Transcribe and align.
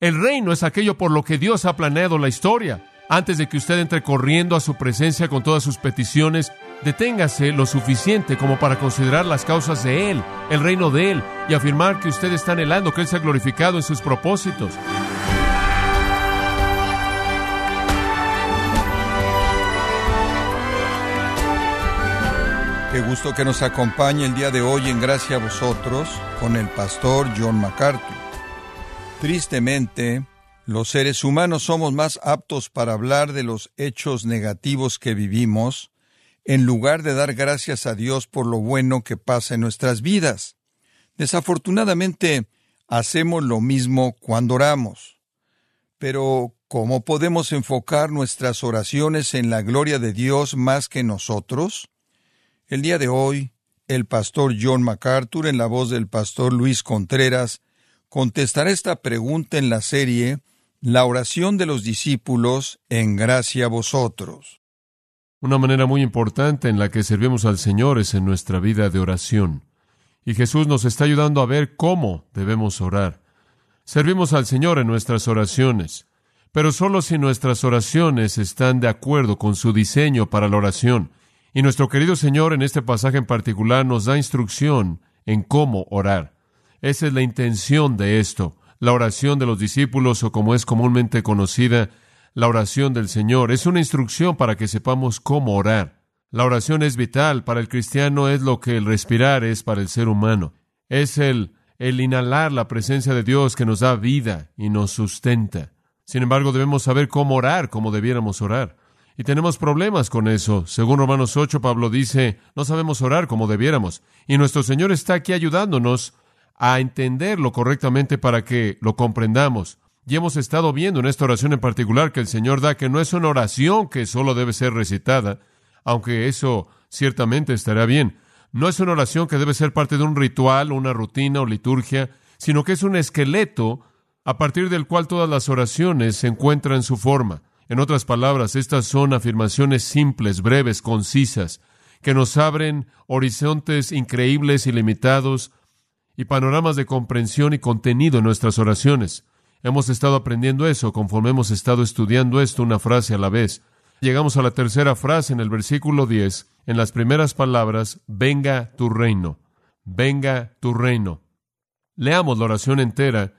El 0.00 0.18
reino 0.18 0.50
es 0.50 0.62
aquello 0.62 0.96
por 0.96 1.10
lo 1.10 1.22
que 1.22 1.36
Dios 1.36 1.66
ha 1.66 1.76
planeado 1.76 2.16
la 2.16 2.28
historia. 2.28 2.80
Antes 3.10 3.36
de 3.36 3.50
que 3.50 3.58
usted 3.58 3.78
entre 3.78 4.02
corriendo 4.02 4.56
a 4.56 4.60
su 4.60 4.76
presencia 4.76 5.28
con 5.28 5.42
todas 5.42 5.62
sus 5.62 5.76
peticiones, 5.76 6.52
deténgase 6.82 7.52
lo 7.52 7.66
suficiente 7.66 8.38
como 8.38 8.58
para 8.58 8.78
considerar 8.78 9.26
las 9.26 9.44
causas 9.44 9.84
de 9.84 10.10
Él, 10.10 10.24
el 10.48 10.62
reino 10.62 10.90
de 10.90 11.10
Él, 11.10 11.22
y 11.50 11.54
afirmar 11.54 12.00
que 12.00 12.08
usted 12.08 12.32
está 12.32 12.52
anhelando 12.52 12.94
que 12.94 13.02
Él 13.02 13.08
sea 13.08 13.18
glorificado 13.18 13.76
en 13.76 13.82
sus 13.82 14.00
propósitos. 14.00 14.72
Qué 22.90 23.02
gusto 23.02 23.34
que 23.34 23.44
nos 23.44 23.60
acompañe 23.60 24.24
el 24.24 24.34
día 24.34 24.50
de 24.50 24.62
hoy 24.62 24.88
en 24.88 24.98
Gracia 24.98 25.36
a 25.36 25.40
vosotros 25.40 26.08
con 26.40 26.56
el 26.56 26.70
pastor 26.70 27.28
John 27.36 27.60
MacArthur. 27.60 28.19
Tristemente, 29.20 30.24
los 30.64 30.88
seres 30.88 31.24
humanos 31.24 31.64
somos 31.64 31.92
más 31.92 32.18
aptos 32.22 32.70
para 32.70 32.94
hablar 32.94 33.34
de 33.34 33.42
los 33.42 33.70
hechos 33.76 34.24
negativos 34.24 34.98
que 34.98 35.12
vivimos, 35.12 35.90
en 36.46 36.64
lugar 36.64 37.02
de 37.02 37.12
dar 37.12 37.34
gracias 37.34 37.84
a 37.84 37.94
Dios 37.94 38.26
por 38.26 38.46
lo 38.46 38.60
bueno 38.60 39.04
que 39.04 39.18
pasa 39.18 39.54
en 39.54 39.60
nuestras 39.60 40.00
vidas. 40.00 40.56
Desafortunadamente, 41.18 42.48
hacemos 42.88 43.44
lo 43.44 43.60
mismo 43.60 44.16
cuando 44.20 44.54
oramos. 44.54 45.20
Pero, 45.98 46.54
¿cómo 46.66 47.04
podemos 47.04 47.52
enfocar 47.52 48.10
nuestras 48.10 48.64
oraciones 48.64 49.34
en 49.34 49.50
la 49.50 49.60
gloria 49.60 49.98
de 49.98 50.14
Dios 50.14 50.56
más 50.56 50.88
que 50.88 51.02
nosotros? 51.02 51.90
El 52.68 52.80
día 52.80 52.96
de 52.96 53.08
hoy, 53.08 53.52
el 53.86 54.06
pastor 54.06 54.54
John 54.58 54.82
MacArthur, 54.82 55.46
en 55.46 55.58
la 55.58 55.66
voz 55.66 55.90
del 55.90 56.08
pastor 56.08 56.54
Luis 56.54 56.82
Contreras, 56.82 57.60
contestará 58.10 58.70
esta 58.70 58.96
pregunta 58.96 59.56
en 59.56 59.70
la 59.70 59.80
serie 59.80 60.40
La 60.82 61.04
oración 61.04 61.56
de 61.56 61.66
los 61.66 61.84
discípulos 61.84 62.80
en 62.88 63.14
gracia 63.14 63.66
a 63.66 63.68
vosotros. 63.68 64.60
Una 65.40 65.58
manera 65.58 65.86
muy 65.86 66.02
importante 66.02 66.68
en 66.68 66.78
la 66.78 66.90
que 66.90 67.04
servimos 67.04 67.44
al 67.44 67.56
Señor 67.56 68.00
es 68.00 68.14
en 68.14 68.24
nuestra 68.24 68.58
vida 68.58 68.90
de 68.90 68.98
oración. 68.98 69.64
Y 70.24 70.34
Jesús 70.34 70.66
nos 70.66 70.84
está 70.84 71.04
ayudando 71.04 71.40
a 71.40 71.46
ver 71.46 71.76
cómo 71.76 72.26
debemos 72.34 72.80
orar. 72.80 73.22
Servimos 73.84 74.32
al 74.32 74.44
Señor 74.44 74.80
en 74.80 74.88
nuestras 74.88 75.28
oraciones, 75.28 76.06
pero 76.50 76.72
solo 76.72 77.02
si 77.02 77.16
nuestras 77.16 77.62
oraciones 77.62 78.38
están 78.38 78.80
de 78.80 78.88
acuerdo 78.88 79.38
con 79.38 79.54
su 79.54 79.72
diseño 79.72 80.28
para 80.28 80.48
la 80.48 80.56
oración 80.56 81.10
y 81.54 81.62
nuestro 81.62 81.88
querido 81.88 82.16
Señor 82.16 82.54
en 82.54 82.62
este 82.62 82.82
pasaje 82.82 83.18
en 83.18 83.26
particular 83.26 83.86
nos 83.86 84.04
da 84.04 84.16
instrucción 84.16 85.00
en 85.26 85.42
cómo 85.42 85.86
orar. 85.90 86.39
Esa 86.82 87.06
es 87.06 87.12
la 87.12 87.22
intención 87.22 87.96
de 87.96 88.20
esto, 88.20 88.56
la 88.78 88.92
oración 88.92 89.38
de 89.38 89.46
los 89.46 89.58
discípulos 89.58 90.22
o 90.22 90.32
como 90.32 90.54
es 90.54 90.64
comúnmente 90.64 91.22
conocida, 91.22 91.90
la 92.32 92.48
oración 92.48 92.94
del 92.94 93.08
Señor. 93.08 93.52
Es 93.52 93.66
una 93.66 93.80
instrucción 93.80 94.36
para 94.36 94.56
que 94.56 94.68
sepamos 94.68 95.20
cómo 95.20 95.56
orar. 95.56 96.00
La 96.30 96.44
oración 96.44 96.82
es 96.82 96.96
vital, 96.96 97.44
para 97.44 97.60
el 97.60 97.68
cristiano 97.68 98.28
es 98.28 98.40
lo 98.40 98.60
que 98.60 98.76
el 98.76 98.86
respirar 98.86 99.44
es 99.44 99.62
para 99.62 99.80
el 99.80 99.88
ser 99.88 100.08
humano. 100.08 100.54
Es 100.88 101.18
el, 101.18 101.54
el 101.78 102.00
inhalar 102.00 102.52
la 102.52 102.68
presencia 102.68 103.12
de 103.14 103.24
Dios 103.24 103.56
que 103.56 103.66
nos 103.66 103.80
da 103.80 103.96
vida 103.96 104.50
y 104.56 104.70
nos 104.70 104.92
sustenta. 104.92 105.72
Sin 106.04 106.22
embargo, 106.22 106.52
debemos 106.52 106.84
saber 106.84 107.08
cómo 107.08 107.34
orar 107.34 107.68
como 107.68 107.90
debiéramos 107.90 108.40
orar. 108.42 108.76
Y 109.18 109.24
tenemos 109.24 109.58
problemas 109.58 110.08
con 110.08 110.28
eso. 110.28 110.66
Según 110.66 110.98
Romanos 110.98 111.36
8, 111.36 111.60
Pablo 111.60 111.90
dice, 111.90 112.38
no 112.56 112.64
sabemos 112.64 113.02
orar 113.02 113.26
como 113.26 113.48
debiéramos. 113.48 114.02
Y 114.26 114.38
nuestro 114.38 114.62
Señor 114.62 114.92
está 114.92 115.14
aquí 115.14 115.32
ayudándonos 115.34 116.14
a 116.62 116.78
entenderlo 116.78 117.52
correctamente 117.52 118.18
para 118.18 118.44
que 118.44 118.76
lo 118.82 118.94
comprendamos. 118.94 119.78
Y 120.06 120.16
hemos 120.16 120.36
estado 120.36 120.74
viendo 120.74 121.00
en 121.00 121.06
esta 121.06 121.24
oración 121.24 121.54
en 121.54 121.58
particular 121.58 122.12
que 122.12 122.20
el 122.20 122.26
Señor 122.26 122.60
da 122.60 122.76
que 122.76 122.90
no 122.90 123.00
es 123.00 123.14
una 123.14 123.28
oración 123.28 123.88
que 123.88 124.04
solo 124.04 124.34
debe 124.34 124.52
ser 124.52 124.74
recitada, 124.74 125.40
aunque 125.84 126.28
eso 126.28 126.68
ciertamente 126.90 127.54
estará 127.54 127.86
bien. 127.86 128.18
No 128.52 128.68
es 128.68 128.78
una 128.78 128.92
oración 128.92 129.26
que 129.26 129.38
debe 129.38 129.54
ser 129.54 129.72
parte 129.72 129.96
de 129.96 130.04
un 130.04 130.16
ritual, 130.16 130.72
una 130.72 130.92
rutina 130.92 131.40
o 131.40 131.46
liturgia, 131.46 132.10
sino 132.36 132.62
que 132.62 132.72
es 132.72 132.82
un 132.82 132.94
esqueleto 132.94 133.80
a 134.26 134.36
partir 134.36 134.68
del 134.68 134.86
cual 134.86 135.08
todas 135.08 135.30
las 135.30 135.48
oraciones 135.48 136.22
encuentran 136.24 136.82
su 136.82 136.98
forma. 136.98 137.42
En 137.70 137.80
otras 137.80 138.04
palabras, 138.04 138.54
estas 138.54 138.84
son 138.84 139.14
afirmaciones 139.14 139.82
simples, 139.82 140.42
breves, 140.42 140.82
concisas, 140.82 141.62
que 142.02 142.12
nos 142.12 142.36
abren 142.36 142.86
horizontes 143.06 143.92
increíbles 143.92 144.66
y 144.66 144.72
limitados 144.72 145.52
y 146.20 146.26
panoramas 146.26 146.76
de 146.76 146.84
comprensión 146.84 147.54
y 147.54 147.60
contenido 147.60 148.18
en 148.18 148.24
nuestras 148.24 148.58
oraciones. 148.58 149.24
Hemos 149.62 149.88
estado 149.88 150.16
aprendiendo 150.16 150.66
eso 150.66 150.92
conforme 150.92 151.30
hemos 151.30 151.50
estado 151.50 151.82
estudiando 151.82 152.42
esto 152.42 152.62
una 152.62 152.78
frase 152.78 153.14
a 153.14 153.18
la 153.18 153.30
vez. 153.30 153.62
Llegamos 154.02 154.36
a 154.36 154.42
la 154.42 154.50
tercera 154.50 154.94
frase 154.96 155.32
en 155.32 155.40
el 155.40 155.48
versículo 155.48 156.06
10, 156.06 156.46
en 156.66 156.76
las 156.76 156.92
primeras 156.92 157.32
palabras, 157.32 158.00
venga 158.06 158.72
tu 158.76 158.90
reino, 158.90 159.38
venga 159.84 160.58
tu 160.60 160.74
reino. 160.74 161.22
Leamos 161.96 162.36
la 162.36 162.44
oración 162.44 162.80
entera 162.80 163.32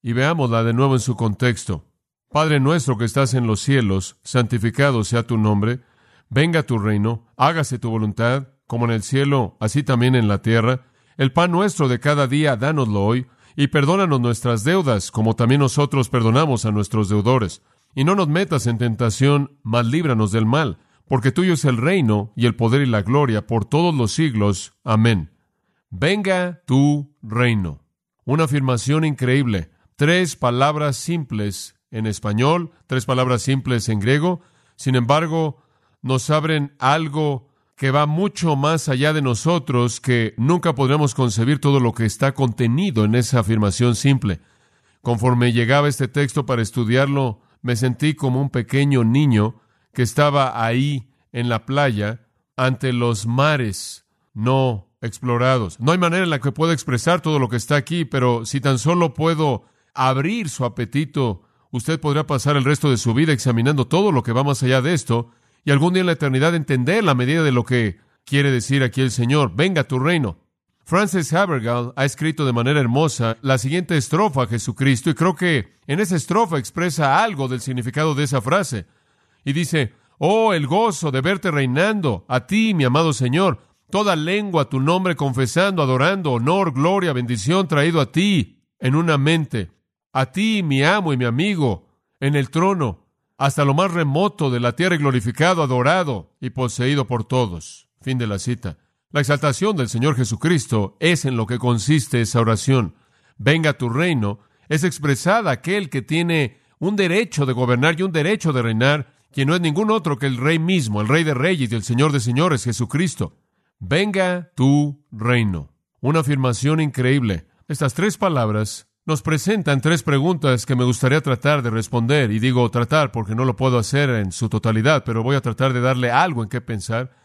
y 0.00 0.12
veámosla 0.12 0.62
de 0.62 0.74
nuevo 0.74 0.94
en 0.94 1.00
su 1.00 1.16
contexto. 1.16 1.86
Padre 2.30 2.60
nuestro 2.60 2.98
que 2.98 3.04
estás 3.04 3.34
en 3.34 3.48
los 3.48 3.58
cielos, 3.58 4.20
santificado 4.22 5.02
sea 5.02 5.26
tu 5.26 5.38
nombre, 5.38 5.80
venga 6.28 6.62
tu 6.62 6.78
reino, 6.78 7.26
hágase 7.36 7.80
tu 7.80 7.90
voluntad, 7.90 8.46
como 8.68 8.84
en 8.84 8.92
el 8.92 9.02
cielo, 9.02 9.56
así 9.58 9.82
también 9.82 10.14
en 10.14 10.28
la 10.28 10.40
tierra. 10.40 10.84
El 11.18 11.32
pan 11.32 11.50
nuestro 11.50 11.88
de 11.88 11.98
cada 11.98 12.28
día, 12.28 12.56
dánoslo 12.56 13.04
hoy, 13.04 13.26
y 13.56 13.66
perdónanos 13.66 14.20
nuestras 14.20 14.62
deudas, 14.62 15.10
como 15.10 15.34
también 15.34 15.60
nosotros 15.60 16.08
perdonamos 16.08 16.64
a 16.64 16.70
nuestros 16.70 17.08
deudores. 17.08 17.60
Y 17.92 18.04
no 18.04 18.14
nos 18.14 18.28
metas 18.28 18.68
en 18.68 18.78
tentación, 18.78 19.58
mas 19.64 19.84
líbranos 19.84 20.30
del 20.30 20.46
mal, 20.46 20.78
porque 21.08 21.32
tuyo 21.32 21.54
es 21.54 21.64
el 21.64 21.76
reino 21.76 22.32
y 22.36 22.46
el 22.46 22.54
poder 22.54 22.82
y 22.82 22.86
la 22.86 23.02
gloria 23.02 23.48
por 23.48 23.64
todos 23.64 23.92
los 23.92 24.12
siglos. 24.12 24.74
Amén. 24.84 25.32
Venga 25.90 26.62
tu 26.66 27.16
reino. 27.20 27.82
Una 28.24 28.44
afirmación 28.44 29.04
increíble. 29.04 29.72
Tres 29.96 30.36
palabras 30.36 30.96
simples 30.96 31.74
en 31.90 32.06
español, 32.06 32.70
tres 32.86 33.06
palabras 33.06 33.42
simples 33.42 33.88
en 33.88 33.98
griego. 33.98 34.40
Sin 34.76 34.94
embargo, 34.94 35.60
nos 36.00 36.30
abren 36.30 36.76
algo 36.78 37.47
que 37.78 37.92
va 37.92 38.06
mucho 38.06 38.56
más 38.56 38.88
allá 38.88 39.12
de 39.12 39.22
nosotros, 39.22 40.00
que 40.00 40.34
nunca 40.36 40.74
podremos 40.74 41.14
concebir 41.14 41.60
todo 41.60 41.78
lo 41.78 41.92
que 41.92 42.04
está 42.04 42.34
contenido 42.34 43.04
en 43.04 43.14
esa 43.14 43.38
afirmación 43.38 43.94
simple. 43.94 44.40
Conforme 45.00 45.52
llegaba 45.52 45.88
este 45.88 46.08
texto 46.08 46.44
para 46.44 46.60
estudiarlo, 46.60 47.40
me 47.62 47.76
sentí 47.76 48.14
como 48.14 48.40
un 48.40 48.50
pequeño 48.50 49.04
niño 49.04 49.60
que 49.92 50.02
estaba 50.02 50.64
ahí 50.64 51.08
en 51.30 51.48
la 51.48 51.66
playa 51.66 52.26
ante 52.56 52.92
los 52.92 53.26
mares 53.26 54.06
no 54.34 54.88
explorados. 55.00 55.78
No 55.78 55.92
hay 55.92 55.98
manera 55.98 56.24
en 56.24 56.30
la 56.30 56.40
que 56.40 56.50
pueda 56.50 56.72
expresar 56.72 57.20
todo 57.20 57.38
lo 57.38 57.48
que 57.48 57.56
está 57.56 57.76
aquí, 57.76 58.04
pero 58.04 58.44
si 58.44 58.60
tan 58.60 58.80
solo 58.80 59.14
puedo 59.14 59.66
abrir 59.94 60.48
su 60.48 60.64
apetito 60.64 61.42
usted 61.70 62.00
podrá 62.00 62.26
pasar 62.26 62.56
el 62.56 62.64
resto 62.64 62.90
de 62.90 62.96
su 62.96 63.14
vida 63.14 63.32
examinando 63.32 63.86
todo 63.86 64.10
lo 64.10 64.22
que 64.22 64.32
va 64.32 64.42
más 64.42 64.62
allá 64.62 64.82
de 64.82 64.94
esto 64.94 65.30
y 65.68 65.70
algún 65.70 65.92
día 65.92 66.00
en 66.00 66.06
la 66.06 66.12
eternidad 66.12 66.54
entender 66.54 67.04
la 67.04 67.14
medida 67.14 67.42
de 67.42 67.52
lo 67.52 67.62
que 67.62 67.98
quiere 68.24 68.50
decir 68.50 68.82
aquí 68.82 69.02
el 69.02 69.10
Señor. 69.10 69.52
Venga 69.54 69.84
tu 69.84 69.98
reino. 69.98 70.38
Francis 70.82 71.30
Havergal 71.34 71.92
ha 71.94 72.06
escrito 72.06 72.46
de 72.46 72.54
manera 72.54 72.80
hermosa 72.80 73.36
la 73.42 73.58
siguiente 73.58 73.94
estrofa 73.98 74.44
a 74.44 74.46
Jesucristo 74.46 75.10
y 75.10 75.14
creo 75.14 75.34
que 75.34 75.74
en 75.86 76.00
esa 76.00 76.16
estrofa 76.16 76.56
expresa 76.56 77.22
algo 77.22 77.48
del 77.48 77.60
significado 77.60 78.14
de 78.14 78.24
esa 78.24 78.40
frase. 78.40 78.86
Y 79.44 79.52
dice, 79.52 79.92
oh, 80.16 80.54
el 80.54 80.66
gozo 80.66 81.10
de 81.10 81.20
verte 81.20 81.50
reinando, 81.50 82.24
a 82.28 82.46
ti, 82.46 82.72
mi 82.72 82.84
amado 82.84 83.12
Señor, 83.12 83.58
toda 83.90 84.16
lengua 84.16 84.70
tu 84.70 84.80
nombre 84.80 85.16
confesando, 85.16 85.82
adorando, 85.82 86.32
honor, 86.32 86.72
gloria, 86.72 87.12
bendición 87.12 87.68
traído 87.68 88.00
a 88.00 88.10
ti 88.10 88.62
en 88.78 88.94
una 88.94 89.18
mente 89.18 89.70
a 90.14 90.32
ti, 90.32 90.62
mi 90.62 90.82
amo 90.82 91.12
y 91.12 91.16
mi 91.16 91.26
amigo, 91.26 91.86
en 92.20 92.34
el 92.34 92.50
trono, 92.50 93.07
hasta 93.38 93.64
lo 93.64 93.72
más 93.72 93.92
remoto 93.92 94.50
de 94.50 94.60
la 94.60 94.76
tierra 94.76 94.96
y 94.96 94.98
glorificado, 94.98 95.62
adorado 95.62 96.34
y 96.40 96.50
poseído 96.50 97.06
por 97.06 97.24
todos. 97.24 97.88
Fin 98.02 98.18
de 98.18 98.26
la 98.26 98.38
cita. 98.38 98.76
La 99.10 99.20
exaltación 99.20 99.76
del 99.76 99.88
Señor 99.88 100.16
Jesucristo 100.16 100.96
es 101.00 101.24
en 101.24 101.36
lo 101.36 101.46
que 101.46 101.58
consiste 101.58 102.20
esa 102.20 102.40
oración. 102.40 102.94
Venga 103.38 103.78
tu 103.78 103.88
reino 103.88 104.40
es 104.68 104.84
expresada 104.84 105.50
aquel 105.50 105.88
que 105.90 106.02
tiene 106.02 106.58
un 106.78 106.96
derecho 106.96 107.46
de 107.46 107.52
gobernar 107.52 107.98
y 107.98 108.02
un 108.02 108.12
derecho 108.12 108.52
de 108.52 108.62
reinar, 108.62 109.14
quien 109.32 109.48
no 109.48 109.54
es 109.54 109.60
ningún 109.60 109.90
otro 109.90 110.18
que 110.18 110.26
el 110.26 110.36
Rey 110.36 110.58
mismo, 110.58 111.00
el 111.00 111.08
Rey 111.08 111.24
de 111.24 111.34
Reyes 111.34 111.72
y 111.72 111.74
el 111.74 111.82
Señor 111.82 112.12
de 112.12 112.20
Señores, 112.20 112.64
Jesucristo. 112.64 113.36
Venga 113.78 114.50
tu 114.54 115.04
reino. 115.10 115.72
Una 116.00 116.20
afirmación 116.20 116.80
increíble. 116.80 117.46
Estas 117.66 117.94
tres 117.94 118.16
palabras 118.16 118.87
nos 119.08 119.22
presentan 119.22 119.80
tres 119.80 120.02
preguntas 120.02 120.66
que 120.66 120.76
me 120.76 120.84
gustaría 120.84 121.22
tratar 121.22 121.62
de 121.62 121.70
responder, 121.70 122.30
y 122.30 122.40
digo 122.40 122.70
tratar 122.70 123.10
porque 123.10 123.34
no 123.34 123.46
lo 123.46 123.56
puedo 123.56 123.78
hacer 123.78 124.10
en 124.10 124.32
su 124.32 124.50
totalidad, 124.50 125.02
pero 125.02 125.22
voy 125.22 125.34
a 125.34 125.40
tratar 125.40 125.72
de 125.72 125.80
darle 125.80 126.10
algo 126.10 126.42
en 126.42 126.50
qué 126.50 126.60
pensar, 126.60 127.16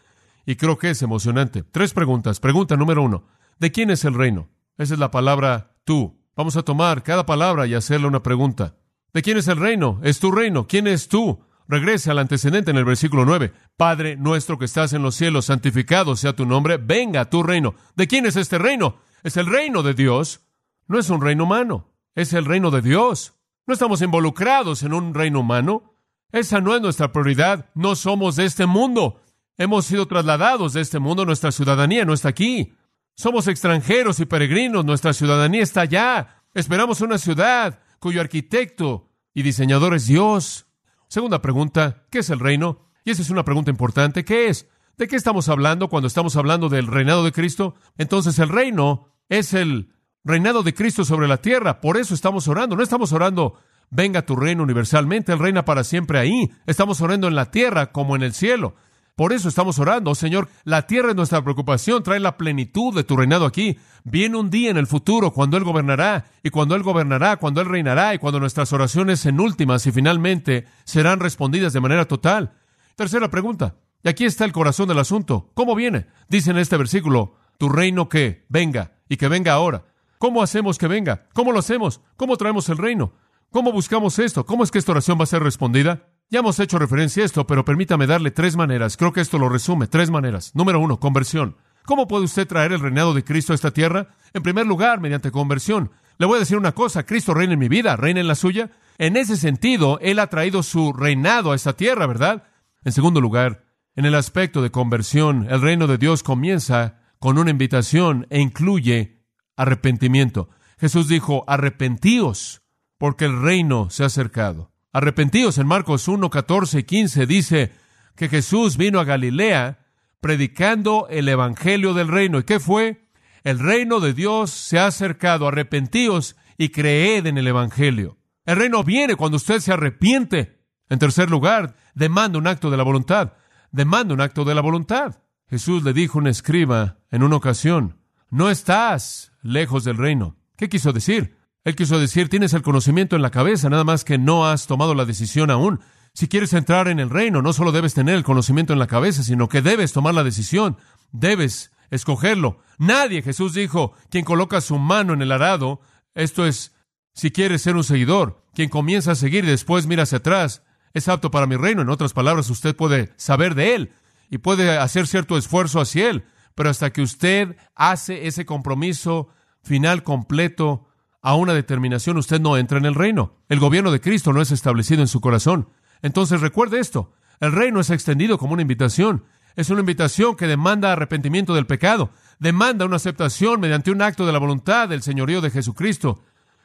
y 0.46 0.56
creo 0.56 0.78
que 0.78 0.88
es 0.88 1.02
emocionante. 1.02 1.62
Tres 1.62 1.92
preguntas. 1.92 2.40
Pregunta 2.40 2.74
número 2.78 3.02
uno, 3.02 3.26
¿de 3.58 3.70
quién 3.70 3.90
es 3.90 4.06
el 4.06 4.14
reino? 4.14 4.48
Esa 4.78 4.94
es 4.94 4.98
la 4.98 5.10
palabra 5.10 5.76
tú. 5.84 6.18
Vamos 6.34 6.56
a 6.56 6.62
tomar 6.62 7.02
cada 7.02 7.26
palabra 7.26 7.66
y 7.66 7.74
hacerle 7.74 8.06
una 8.06 8.22
pregunta. 8.22 8.76
¿De 9.12 9.20
quién 9.20 9.36
es 9.36 9.46
el 9.48 9.58
reino? 9.58 10.00
Es 10.02 10.20
tu 10.20 10.32
reino. 10.32 10.66
¿Quién 10.66 10.86
es 10.86 11.08
tú? 11.08 11.44
Regrese 11.68 12.10
al 12.10 12.18
antecedente 12.18 12.70
en 12.70 12.78
el 12.78 12.86
versículo 12.86 13.26
9. 13.26 13.52
Padre 13.76 14.16
nuestro 14.16 14.58
que 14.58 14.64
estás 14.64 14.94
en 14.94 15.02
los 15.02 15.16
cielos, 15.16 15.44
santificado 15.44 16.16
sea 16.16 16.34
tu 16.34 16.46
nombre, 16.46 16.78
venga 16.78 17.28
tu 17.28 17.42
reino. 17.42 17.74
¿De 17.94 18.06
quién 18.06 18.24
es 18.24 18.36
este 18.36 18.56
reino? 18.56 18.96
Es 19.22 19.36
el 19.36 19.46
reino 19.46 19.82
de 19.82 19.92
Dios. 19.92 20.43
No 20.86 20.98
es 20.98 21.10
un 21.10 21.20
reino 21.20 21.44
humano, 21.44 21.88
es 22.14 22.32
el 22.32 22.44
reino 22.44 22.70
de 22.70 22.82
Dios. 22.82 23.34
No 23.66 23.72
estamos 23.72 24.02
involucrados 24.02 24.82
en 24.82 24.92
un 24.92 25.14
reino 25.14 25.40
humano. 25.40 25.94
Esa 26.32 26.60
no 26.60 26.74
es 26.74 26.82
nuestra 26.82 27.12
prioridad. 27.12 27.70
No 27.74 27.96
somos 27.96 28.36
de 28.36 28.44
este 28.44 28.66
mundo. 28.66 29.22
Hemos 29.56 29.86
sido 29.86 30.06
trasladados 30.06 30.74
de 30.74 30.82
este 30.82 30.98
mundo. 30.98 31.24
Nuestra 31.24 31.50
ciudadanía 31.50 32.04
no 32.04 32.12
está 32.12 32.28
aquí. 32.28 32.74
Somos 33.14 33.48
extranjeros 33.48 34.20
y 34.20 34.26
peregrinos. 34.26 34.84
Nuestra 34.84 35.14
ciudadanía 35.14 35.62
está 35.62 35.82
allá. 35.82 36.42
Esperamos 36.52 37.00
una 37.00 37.16
ciudad 37.16 37.80
cuyo 38.00 38.20
arquitecto 38.20 39.08
y 39.32 39.42
diseñador 39.42 39.94
es 39.94 40.06
Dios. 40.06 40.66
Segunda 41.08 41.40
pregunta, 41.40 42.04
¿qué 42.10 42.18
es 42.18 42.30
el 42.30 42.40
reino? 42.40 42.90
Y 43.04 43.12
esa 43.12 43.22
es 43.22 43.30
una 43.30 43.44
pregunta 43.44 43.70
importante. 43.70 44.24
¿Qué 44.24 44.48
es? 44.48 44.68
¿De 44.96 45.08
qué 45.08 45.16
estamos 45.16 45.48
hablando 45.48 45.88
cuando 45.88 46.06
estamos 46.06 46.36
hablando 46.36 46.68
del 46.68 46.86
reinado 46.86 47.24
de 47.24 47.32
Cristo? 47.32 47.74
Entonces 47.96 48.38
el 48.38 48.48
reino 48.48 49.08
es 49.28 49.54
el 49.54 49.94
reinado 50.24 50.62
de 50.62 50.74
Cristo 50.74 51.04
sobre 51.04 51.28
la 51.28 51.38
tierra. 51.38 51.80
Por 51.80 51.96
eso 51.96 52.14
estamos 52.14 52.48
orando. 52.48 52.76
No 52.76 52.82
estamos 52.82 53.12
orando, 53.12 53.54
venga 53.90 54.26
tu 54.26 54.36
reino 54.36 54.62
universalmente. 54.62 55.32
Él 55.32 55.38
reina 55.38 55.64
para 55.64 55.84
siempre 55.84 56.18
ahí. 56.18 56.50
Estamos 56.66 57.00
orando 57.00 57.28
en 57.28 57.34
la 57.34 57.50
tierra 57.50 57.92
como 57.92 58.16
en 58.16 58.22
el 58.22 58.34
cielo. 58.34 58.74
Por 59.16 59.32
eso 59.32 59.48
estamos 59.48 59.78
orando, 59.78 60.10
oh, 60.10 60.14
Señor, 60.16 60.48
la 60.64 60.88
tierra 60.88 61.10
es 61.10 61.14
nuestra 61.14 61.40
preocupación, 61.40 62.02
trae 62.02 62.18
la 62.18 62.36
plenitud 62.36 62.92
de 62.92 63.04
tu 63.04 63.16
reinado 63.16 63.46
aquí. 63.46 63.78
Viene 64.02 64.36
un 64.36 64.50
día 64.50 64.70
en 64.70 64.76
el 64.76 64.88
futuro 64.88 65.30
cuando 65.30 65.56
Él 65.56 65.62
gobernará, 65.62 66.24
y 66.42 66.50
cuando 66.50 66.74
Él 66.74 66.82
gobernará, 66.82 67.36
cuando 67.36 67.60
Él 67.60 67.68
reinará, 67.68 68.12
y 68.12 68.18
cuando 68.18 68.40
nuestras 68.40 68.72
oraciones 68.72 69.24
en 69.24 69.38
últimas 69.38 69.86
y 69.86 69.92
finalmente 69.92 70.66
serán 70.82 71.20
respondidas 71.20 71.72
de 71.72 71.80
manera 71.80 72.06
total. 72.06 72.54
Tercera 72.96 73.30
pregunta, 73.30 73.76
y 74.02 74.08
aquí 74.08 74.24
está 74.24 74.44
el 74.44 74.52
corazón 74.52 74.88
del 74.88 74.98
asunto. 74.98 75.48
¿Cómo 75.54 75.76
viene? 75.76 76.06
Dice 76.28 76.50
en 76.50 76.58
este 76.58 76.76
versículo, 76.76 77.36
tu 77.56 77.68
reino 77.68 78.08
que 78.08 78.46
venga, 78.48 78.94
y 79.08 79.16
que 79.16 79.28
venga 79.28 79.52
ahora. 79.52 79.84
¿Cómo 80.18 80.42
hacemos 80.42 80.78
que 80.78 80.88
venga? 80.88 81.26
¿Cómo 81.32 81.52
lo 81.52 81.58
hacemos? 81.58 82.00
¿Cómo 82.16 82.36
traemos 82.36 82.68
el 82.68 82.78
reino? 82.78 83.12
¿Cómo 83.50 83.72
buscamos 83.72 84.18
esto? 84.18 84.44
¿Cómo 84.46 84.64
es 84.64 84.70
que 84.70 84.78
esta 84.78 84.92
oración 84.92 85.18
va 85.18 85.24
a 85.24 85.26
ser 85.26 85.42
respondida? 85.42 86.08
Ya 86.30 86.40
hemos 86.40 86.58
hecho 86.58 86.78
referencia 86.78 87.22
a 87.22 87.26
esto, 87.26 87.46
pero 87.46 87.64
permítame 87.64 88.06
darle 88.06 88.30
tres 88.30 88.56
maneras. 88.56 88.96
Creo 88.96 89.12
que 89.12 89.20
esto 89.20 89.38
lo 89.38 89.48
resume. 89.48 89.86
Tres 89.86 90.10
maneras. 90.10 90.52
Número 90.54 90.80
uno, 90.80 90.98
conversión. 90.98 91.56
¿Cómo 91.84 92.08
puede 92.08 92.24
usted 92.24 92.48
traer 92.48 92.72
el 92.72 92.80
reinado 92.80 93.12
de 93.14 93.24
Cristo 93.24 93.52
a 93.52 93.54
esta 93.54 93.70
tierra? 93.70 94.08
En 94.32 94.42
primer 94.42 94.66
lugar, 94.66 95.00
mediante 95.00 95.30
conversión. 95.30 95.90
Le 96.18 96.26
voy 96.26 96.36
a 96.36 96.40
decir 96.40 96.56
una 96.56 96.72
cosa, 96.72 97.04
Cristo 97.04 97.34
reina 97.34 97.52
en 97.52 97.58
mi 97.58 97.68
vida, 97.68 97.96
reina 97.96 98.20
en 98.20 98.28
la 98.28 98.36
suya. 98.36 98.70
En 98.98 99.16
ese 99.16 99.36
sentido, 99.36 99.98
Él 100.00 100.18
ha 100.18 100.28
traído 100.28 100.62
su 100.62 100.92
reinado 100.92 101.52
a 101.52 101.56
esta 101.56 101.74
tierra, 101.74 102.06
¿verdad? 102.06 102.44
En 102.84 102.92
segundo 102.92 103.20
lugar, 103.20 103.64
en 103.96 104.04
el 104.04 104.14
aspecto 104.14 104.62
de 104.62 104.70
conversión, 104.70 105.46
el 105.50 105.60
reino 105.60 105.86
de 105.86 105.98
Dios 105.98 106.22
comienza 106.22 107.00
con 107.18 107.38
una 107.38 107.50
invitación 107.50 108.26
e 108.30 108.40
incluye 108.40 109.13
arrepentimiento. 109.56 110.48
Jesús 110.78 111.08
dijo, 111.08 111.44
arrepentíos, 111.46 112.62
porque 112.98 113.24
el 113.24 113.40
reino 113.40 113.90
se 113.90 114.02
ha 114.02 114.06
acercado. 114.06 114.72
Arrepentíos 114.92 115.58
en 115.58 115.66
Marcos 115.66 116.08
1, 116.08 116.30
14 116.30 116.78
y 116.78 116.82
15 116.84 117.26
dice 117.26 117.72
que 118.16 118.28
Jesús 118.28 118.76
vino 118.76 119.00
a 119.00 119.04
Galilea 119.04 119.80
predicando 120.20 121.06
el 121.10 121.28
evangelio 121.28 121.94
del 121.94 122.08
reino. 122.08 122.38
¿Y 122.38 122.44
qué 122.44 122.60
fue? 122.60 123.08
El 123.42 123.58
reino 123.58 124.00
de 124.00 124.14
Dios 124.14 124.50
se 124.50 124.78
ha 124.78 124.86
acercado. 124.86 125.48
Arrepentíos 125.48 126.36
y 126.56 126.70
creed 126.70 127.26
en 127.26 127.38
el 127.38 127.46
evangelio. 127.46 128.18
El 128.46 128.56
reino 128.56 128.84
viene 128.84 129.16
cuando 129.16 129.36
usted 129.36 129.60
se 129.60 129.72
arrepiente. 129.72 130.64
En 130.88 130.98
tercer 130.98 131.30
lugar, 131.30 131.76
demanda 131.94 132.38
un 132.38 132.46
acto 132.46 132.70
de 132.70 132.76
la 132.76 132.84
voluntad. 132.84 133.34
Demanda 133.70 134.14
un 134.14 134.20
acto 134.20 134.44
de 134.44 134.54
la 134.54 134.60
voluntad. 134.60 135.22
Jesús 135.48 135.82
le 135.82 135.92
dijo 135.92 136.18
a 136.18 136.22
un 136.22 136.28
escriba 136.28 136.98
en 137.10 137.22
una 137.22 137.36
ocasión, 137.36 137.98
no 138.34 138.50
estás 138.50 139.30
lejos 139.42 139.84
del 139.84 139.96
reino. 139.96 140.34
¿Qué 140.56 140.68
quiso 140.68 140.92
decir? 140.92 141.36
Él 141.62 141.76
quiso 141.76 142.00
decir, 142.00 142.28
tienes 142.28 142.52
el 142.52 142.62
conocimiento 142.62 143.14
en 143.14 143.22
la 143.22 143.30
cabeza, 143.30 143.70
nada 143.70 143.84
más 143.84 144.02
que 144.02 144.18
no 144.18 144.44
has 144.44 144.66
tomado 144.66 144.96
la 144.96 145.04
decisión 145.04 145.52
aún. 145.52 145.78
Si 146.14 146.26
quieres 146.26 146.52
entrar 146.52 146.88
en 146.88 146.98
el 146.98 147.10
reino, 147.10 147.42
no 147.42 147.52
solo 147.52 147.70
debes 147.70 147.94
tener 147.94 148.16
el 148.16 148.24
conocimiento 148.24 148.72
en 148.72 148.80
la 148.80 148.88
cabeza, 148.88 149.22
sino 149.22 149.48
que 149.48 149.62
debes 149.62 149.92
tomar 149.92 150.14
la 150.14 150.24
decisión, 150.24 150.78
debes 151.12 151.70
escogerlo. 151.90 152.58
Nadie, 152.76 153.22
Jesús 153.22 153.54
dijo, 153.54 153.92
quien 154.10 154.24
coloca 154.24 154.60
su 154.60 154.80
mano 154.80 155.12
en 155.12 155.22
el 155.22 155.30
arado, 155.30 155.80
esto 156.16 156.44
es, 156.44 156.74
si 157.12 157.30
quieres 157.30 157.62
ser 157.62 157.76
un 157.76 157.84
seguidor, 157.84 158.42
quien 158.52 158.68
comienza 158.68 159.12
a 159.12 159.14
seguir 159.14 159.44
y 159.44 159.48
después 159.48 159.86
mira 159.86 160.02
hacia 160.02 160.18
atrás, 160.18 160.64
es 160.92 161.06
apto 161.06 161.30
para 161.30 161.46
mi 161.46 161.54
reino. 161.54 161.82
En 161.82 161.88
otras 161.88 162.12
palabras, 162.12 162.50
usted 162.50 162.74
puede 162.74 163.12
saber 163.16 163.54
de 163.54 163.76
él 163.76 163.92
y 164.28 164.38
puede 164.38 164.76
hacer 164.76 165.06
cierto 165.06 165.38
esfuerzo 165.38 165.80
hacia 165.80 166.10
él, 166.10 166.24
pero 166.54 166.70
hasta 166.70 166.92
que 166.92 167.02
usted 167.02 167.56
hace 167.74 168.26
ese 168.26 168.44
compromiso 168.46 169.28
final 169.62 170.02
completo, 170.02 170.86
a 171.24 171.36
una 171.36 171.54
determinación, 171.54 172.18
usted 172.18 172.38
no 172.38 172.58
entra 172.58 172.76
en 172.76 172.84
el 172.84 172.94
reino. 172.94 173.38
El 173.48 173.58
gobierno 173.58 173.90
de 173.90 174.02
Cristo 174.02 174.34
no 174.34 174.42
es 174.42 174.52
establecido 174.52 175.00
en 175.00 175.08
su 175.08 175.22
corazón. 175.22 175.70
Entonces 176.02 176.42
recuerde 176.42 176.80
esto, 176.80 177.14
el 177.40 177.50
reino 177.50 177.80
es 177.80 177.88
extendido 177.88 178.36
como 178.36 178.52
una 178.52 178.60
invitación. 178.60 179.24
Es 179.56 179.70
una 179.70 179.80
invitación 179.80 180.36
que 180.36 180.46
demanda 180.46 180.92
arrepentimiento 180.92 181.54
del 181.54 181.66
pecado, 181.66 182.10
demanda 182.38 182.84
una 182.84 182.96
aceptación 182.96 183.58
mediante 183.58 183.90
un 183.90 184.02
acto 184.02 184.26
de 184.26 184.32
la 184.32 184.38
voluntad 184.38 184.86
del 184.86 185.00
señorío 185.00 185.40
de 185.40 185.50
Jesucristo. 185.50 186.22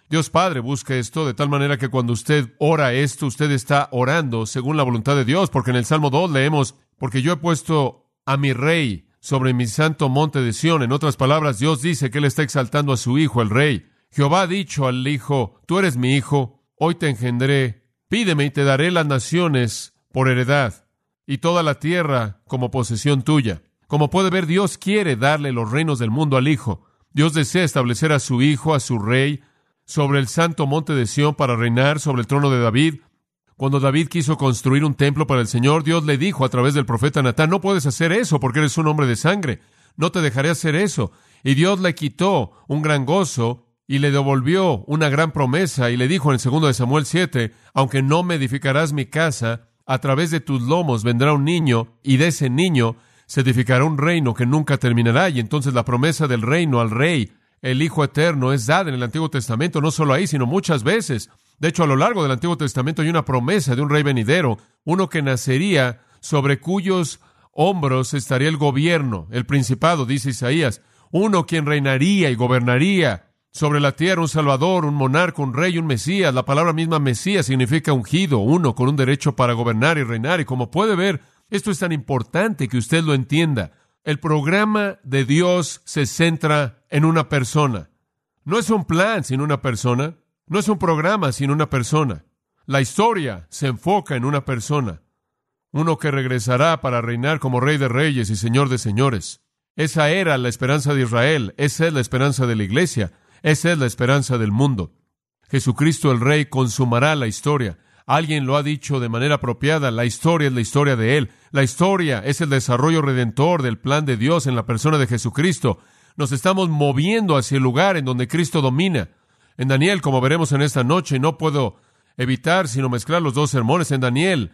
Dios 0.09 0.29
Padre 0.29 0.59
busca 0.59 0.95
esto 0.95 1.25
de 1.25 1.35
tal 1.35 1.47
manera 1.47 1.77
que 1.77 1.87
cuando 1.87 2.11
usted 2.11 2.53
ora 2.59 2.91
esto, 2.91 3.27
usted 3.27 3.51
está 3.51 3.87
orando 3.93 4.45
según 4.45 4.75
la 4.75 4.83
voluntad 4.83 5.15
de 5.15 5.23
Dios, 5.23 5.49
porque 5.49 5.69
en 5.69 5.77
el 5.77 5.85
Salmo 5.85 6.09
2 6.09 6.31
leemos, 6.31 6.75
porque 6.97 7.21
yo 7.21 7.31
he 7.31 7.37
puesto 7.37 8.11
a 8.25 8.35
mi 8.35 8.51
rey 8.51 9.08
sobre 9.19 9.53
mi 9.53 9.67
santo 9.67 10.09
monte 10.09 10.41
de 10.41 10.53
Sión. 10.53 10.83
En 10.83 10.91
otras 10.91 11.17
palabras, 11.17 11.59
Dios 11.59 11.81
dice 11.81 12.09
que 12.09 12.19
Él 12.19 12.25
está 12.25 12.43
exaltando 12.43 12.93
a 12.93 12.97
su 12.97 13.17
Hijo, 13.17 13.41
el 13.41 13.49
Rey. 13.49 13.85
Jehová 14.11 14.41
ha 14.41 14.47
dicho 14.47 14.87
al 14.87 15.07
Hijo, 15.07 15.61
tú 15.65 15.79
eres 15.79 15.97
mi 15.97 16.15
Hijo, 16.15 16.63
hoy 16.75 16.95
te 16.95 17.09
engendré, 17.09 17.85
pídeme 18.07 18.45
y 18.45 18.49
te 18.49 18.63
daré 18.63 18.91
las 18.91 19.05
naciones 19.05 19.93
por 20.11 20.29
heredad, 20.29 20.85
y 21.27 21.37
toda 21.37 21.61
la 21.61 21.75
tierra 21.75 22.41
como 22.45 22.71
posesión 22.71 23.21
tuya. 23.21 23.61
Como 23.87 24.09
puede 24.09 24.29
ver, 24.29 24.45
Dios 24.45 24.77
quiere 24.77 25.15
darle 25.15 25.51
los 25.51 25.71
reinos 25.71 25.99
del 25.99 26.11
mundo 26.11 26.37
al 26.37 26.47
Hijo. 26.47 26.85
Dios 27.11 27.33
desea 27.33 27.63
establecer 27.63 28.11
a 28.11 28.19
su 28.19 28.41
Hijo, 28.41 28.73
a 28.73 28.79
su 28.79 28.99
Rey, 28.99 29.41
sobre 29.85 30.19
el 30.19 30.27
santo 30.27 30.67
monte 30.67 30.93
de 30.93 31.07
Sión 31.07 31.33
para 31.33 31.55
reinar 31.55 31.99
sobre 31.99 32.21
el 32.21 32.27
trono 32.27 32.51
de 32.51 32.59
David. 32.59 32.95
Cuando 33.59 33.81
David 33.81 34.07
quiso 34.07 34.37
construir 34.37 34.85
un 34.85 34.93
templo 34.93 35.27
para 35.27 35.41
el 35.41 35.47
Señor, 35.47 35.83
Dios 35.83 36.05
le 36.05 36.17
dijo 36.17 36.45
a 36.45 36.49
través 36.49 36.73
del 36.75 36.85
profeta 36.85 37.21
Natán, 37.21 37.49
no 37.49 37.59
puedes 37.59 37.85
hacer 37.85 38.13
eso 38.13 38.39
porque 38.39 38.59
eres 38.59 38.77
un 38.77 38.87
hombre 38.87 39.05
de 39.05 39.17
sangre, 39.17 39.59
no 39.97 40.13
te 40.13 40.21
dejaré 40.21 40.49
hacer 40.49 40.75
eso. 40.75 41.11
Y 41.43 41.55
Dios 41.55 41.81
le 41.81 41.93
quitó 41.93 42.53
un 42.69 42.81
gran 42.81 43.05
gozo 43.05 43.67
y 43.85 43.99
le 43.99 44.11
devolvió 44.11 44.85
una 44.87 45.09
gran 45.09 45.33
promesa 45.33 45.91
y 45.91 45.97
le 45.97 46.07
dijo 46.07 46.29
en 46.29 46.35
el 46.35 46.39
segundo 46.39 46.67
de 46.67 46.73
Samuel 46.73 47.05
7, 47.05 47.51
aunque 47.73 48.01
no 48.01 48.23
me 48.23 48.35
edificarás 48.35 48.93
mi 48.93 49.07
casa, 49.07 49.67
a 49.85 49.97
través 49.99 50.31
de 50.31 50.39
tus 50.39 50.61
lomos 50.61 51.03
vendrá 51.03 51.33
un 51.33 51.43
niño 51.43 51.97
y 52.01 52.15
de 52.15 52.27
ese 52.27 52.49
niño 52.49 52.95
se 53.25 53.41
edificará 53.41 53.83
un 53.83 53.97
reino 53.97 54.33
que 54.33 54.45
nunca 54.45 54.77
terminará 54.77 55.27
y 55.27 55.41
entonces 55.41 55.73
la 55.73 55.83
promesa 55.83 56.29
del 56.29 56.43
reino 56.43 56.79
al 56.79 56.91
rey, 56.91 57.33
el 57.61 57.81
Hijo 57.81 58.05
Eterno, 58.05 58.53
es 58.53 58.67
dada 58.67 58.87
en 58.87 58.95
el 58.95 59.03
Antiguo 59.03 59.29
Testamento, 59.29 59.81
no 59.81 59.91
solo 59.91 60.13
ahí, 60.13 60.27
sino 60.27 60.45
muchas 60.45 60.83
veces. 60.83 61.29
De 61.59 61.67
hecho, 61.67 61.83
a 61.83 61.87
lo 61.87 61.95
largo 61.95 62.23
del 62.23 62.31
Antiguo 62.31 62.57
Testamento 62.57 63.01
hay 63.01 63.09
una 63.09 63.25
promesa 63.25 63.75
de 63.75 63.81
un 63.81 63.89
rey 63.89 64.03
venidero, 64.03 64.57
uno 64.85 65.09
que 65.09 65.21
nacería 65.21 66.01
sobre 66.21 66.59
cuyos 66.59 67.19
hombros 67.51 68.13
estaría 68.13 68.47
el 68.47 68.57
gobierno, 68.57 69.27
el 69.31 69.45
principado, 69.45 70.05
dice 70.05 70.29
Isaías, 70.29 70.81
uno 71.11 71.45
quien 71.45 71.65
reinaría 71.65 72.29
y 72.29 72.35
gobernaría 72.35 73.29
sobre 73.51 73.79
la 73.79 73.93
tierra 73.93 74.21
un 74.21 74.29
Salvador, 74.29 74.85
un 74.85 74.93
monarca, 74.93 75.41
un 75.41 75.53
rey, 75.53 75.77
un 75.77 75.87
Mesías. 75.87 76.33
La 76.33 76.45
palabra 76.45 76.73
misma 76.73 76.99
Mesías 76.99 77.45
significa 77.45 77.93
ungido, 77.93 78.39
uno 78.39 78.75
con 78.75 78.89
un 78.89 78.95
derecho 78.95 79.35
para 79.35 79.53
gobernar 79.53 79.97
y 79.97 80.03
reinar. 80.03 80.39
Y 80.39 80.45
como 80.45 80.71
puede 80.71 80.95
ver, 80.95 81.21
esto 81.49 81.71
es 81.71 81.79
tan 81.79 81.91
importante 81.91 82.67
que 82.67 82.77
usted 82.77 83.03
lo 83.03 83.13
entienda. 83.13 83.71
El 84.03 84.19
programa 84.19 84.99
de 85.03 85.25
Dios 85.25 85.81
se 85.85 86.05
centra 86.05 86.85
en 86.89 87.05
una 87.05 87.27
persona. 87.27 87.89
No 88.45 88.57
es 88.57 88.69
un 88.69 88.85
plan 88.85 89.23
sin 89.23 89.41
una 89.41 89.61
persona. 89.61 90.15
No 90.49 90.57
es 90.57 90.67
un 90.67 90.79
programa 90.79 91.31
sin 91.31 91.51
una 91.51 91.69
persona. 91.69 92.25
La 92.65 92.81
historia 92.81 93.45
se 93.51 93.67
enfoca 93.67 94.15
en 94.15 94.25
una 94.25 94.45
persona. 94.45 95.03
Uno 95.71 95.99
que 95.99 96.09
regresará 96.09 96.81
para 96.81 97.01
reinar 97.01 97.39
como 97.39 97.59
rey 97.59 97.77
de 97.77 97.87
reyes 97.87 98.31
y 98.31 98.35
señor 98.35 98.67
de 98.67 98.79
señores. 98.79 99.43
Esa 99.75 100.09
era 100.09 100.39
la 100.39 100.49
esperanza 100.49 100.95
de 100.95 101.03
Israel. 101.03 101.53
Esa 101.57 101.85
es 101.85 101.93
la 101.93 101.99
esperanza 101.99 102.47
de 102.47 102.55
la 102.55 102.63
iglesia. 102.63 103.11
Esa 103.43 103.71
es 103.71 103.77
la 103.77 103.85
esperanza 103.85 104.39
del 104.39 104.51
mundo. 104.51 104.95
Jesucristo 105.51 106.11
el 106.11 106.19
Rey 106.19 106.47
consumará 106.47 107.15
la 107.15 107.27
historia. 107.27 107.77
Alguien 108.07 108.47
lo 108.47 108.57
ha 108.57 108.63
dicho 108.63 108.99
de 108.99 109.07
manera 109.07 109.35
apropiada, 109.35 109.91
la 109.91 110.05
historia 110.05 110.47
es 110.47 110.53
la 110.55 110.61
historia 110.61 110.95
de 110.95 111.17
Él. 111.17 111.29
La 111.51 111.61
historia 111.61 112.23
es 112.25 112.41
el 112.41 112.49
desarrollo 112.49 113.03
redentor 113.03 113.61
del 113.61 113.77
plan 113.77 114.03
de 114.07 114.17
Dios 114.17 114.47
en 114.47 114.55
la 114.55 114.65
persona 114.65 114.97
de 114.97 115.05
Jesucristo. 115.05 115.77
Nos 116.17 116.31
estamos 116.31 116.69
moviendo 116.69 117.37
hacia 117.37 117.57
el 117.57 117.63
lugar 117.63 117.97
en 117.97 118.05
donde 118.05 118.27
Cristo 118.27 118.61
domina. 118.61 119.09
En 119.59 119.67
Daniel, 119.67 120.01
como 120.01 120.21
veremos 120.21 120.53
en 120.53 120.61
esta 120.61 120.85
noche, 120.85 121.19
no 121.19 121.37
puedo 121.37 121.75
evitar 122.15 122.69
sino 122.69 122.87
mezclar 122.87 123.21
los 123.21 123.33
dos 123.33 123.49
sermones. 123.51 123.91
En 123.91 123.99
Daniel 123.99 124.53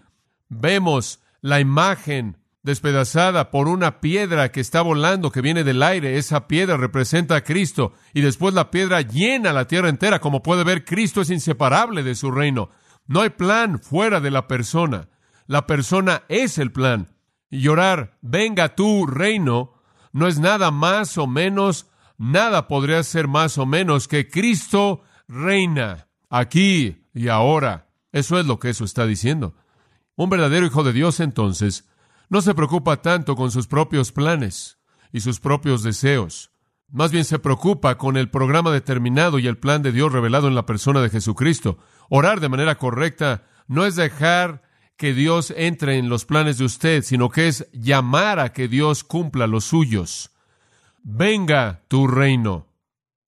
vemos 0.49 1.19
la 1.41 1.59
imagen 1.59 2.39
despedazada 2.63 3.51
por 3.51 3.67
una 3.67 4.01
piedra 4.01 4.51
que 4.51 4.61
está 4.61 4.81
volando, 4.81 5.31
que 5.31 5.41
viene 5.41 5.63
del 5.63 5.83
aire. 5.83 6.17
Esa 6.17 6.47
piedra 6.47 6.75
representa 6.75 7.35
a 7.35 7.43
Cristo 7.43 7.93
y 8.15 8.21
después 8.21 8.55
la 8.55 8.71
piedra 8.71 9.01
llena 9.01 9.53
la 9.53 9.67
tierra 9.67 9.89
entera. 9.89 10.19
Como 10.19 10.41
puede 10.41 10.63
ver, 10.63 10.83
Cristo 10.83 11.21
es 11.21 11.29
inseparable 11.29 12.01
de 12.01 12.15
su 12.15 12.31
reino. 12.31 12.71
No 13.05 13.21
hay 13.21 13.29
plan 13.29 13.77
fuera 13.77 14.19
de 14.19 14.31
la 14.31 14.47
persona. 14.47 15.09
La 15.45 15.67
persona 15.67 16.23
es 16.29 16.57
el 16.57 16.71
plan. 16.71 17.15
Y 17.51 17.59
llorar, 17.59 18.17
venga 18.23 18.73
tu 18.73 19.05
reino, 19.05 19.83
no 20.13 20.25
es 20.25 20.39
nada 20.39 20.71
más 20.71 21.19
o 21.19 21.27
menos, 21.27 21.91
nada 22.17 22.67
podría 22.67 23.01
ser 23.03 23.27
más 23.27 23.57
o 23.57 23.65
menos 23.65 24.07
que 24.07 24.29
Cristo 24.29 25.03
reina 25.27 26.07
aquí 26.29 27.05
y 27.13 27.27
ahora. 27.27 27.89
Eso 28.11 28.39
es 28.39 28.45
lo 28.45 28.59
que 28.59 28.69
eso 28.69 28.85
está 28.85 29.05
diciendo. 29.05 29.55
Un 30.15 30.29
verdadero 30.29 30.65
hijo 30.65 30.83
de 30.83 30.93
Dios 30.93 31.19
entonces 31.19 31.89
no 32.29 32.41
se 32.41 32.55
preocupa 32.55 33.01
tanto 33.01 33.35
con 33.35 33.51
sus 33.51 33.67
propios 33.67 34.11
planes 34.11 34.79
y 35.11 35.19
sus 35.19 35.39
propios 35.39 35.83
deseos. 35.83 36.51
Más 36.89 37.11
bien 37.11 37.25
se 37.25 37.39
preocupa 37.39 37.97
con 37.97 38.15
el 38.15 38.29
programa 38.29 38.71
determinado 38.71 39.39
y 39.39 39.47
el 39.47 39.57
plan 39.57 39.81
de 39.81 39.91
Dios 39.91 40.11
revelado 40.11 40.47
en 40.47 40.55
la 40.55 40.65
persona 40.65 41.01
de 41.01 41.09
Jesucristo. 41.09 41.77
Orar 42.09 42.39
de 42.39 42.49
manera 42.49 42.75
correcta 42.77 43.43
no 43.67 43.85
es 43.85 43.95
dejar 43.95 44.61
que 44.97 45.13
Dios 45.13 45.53
entre 45.57 45.97
en 45.97 46.09
los 46.09 46.25
planes 46.25 46.57
de 46.57 46.65
usted, 46.65 47.03
sino 47.03 47.29
que 47.29 47.47
es 47.47 47.69
llamar 47.73 48.39
a 48.39 48.53
que 48.53 48.67
Dios 48.67 49.03
cumpla 49.03 49.47
los 49.47 49.65
suyos. 49.65 50.31
Venga 51.07 51.83
tu 51.87 52.07
reino. 52.07 52.65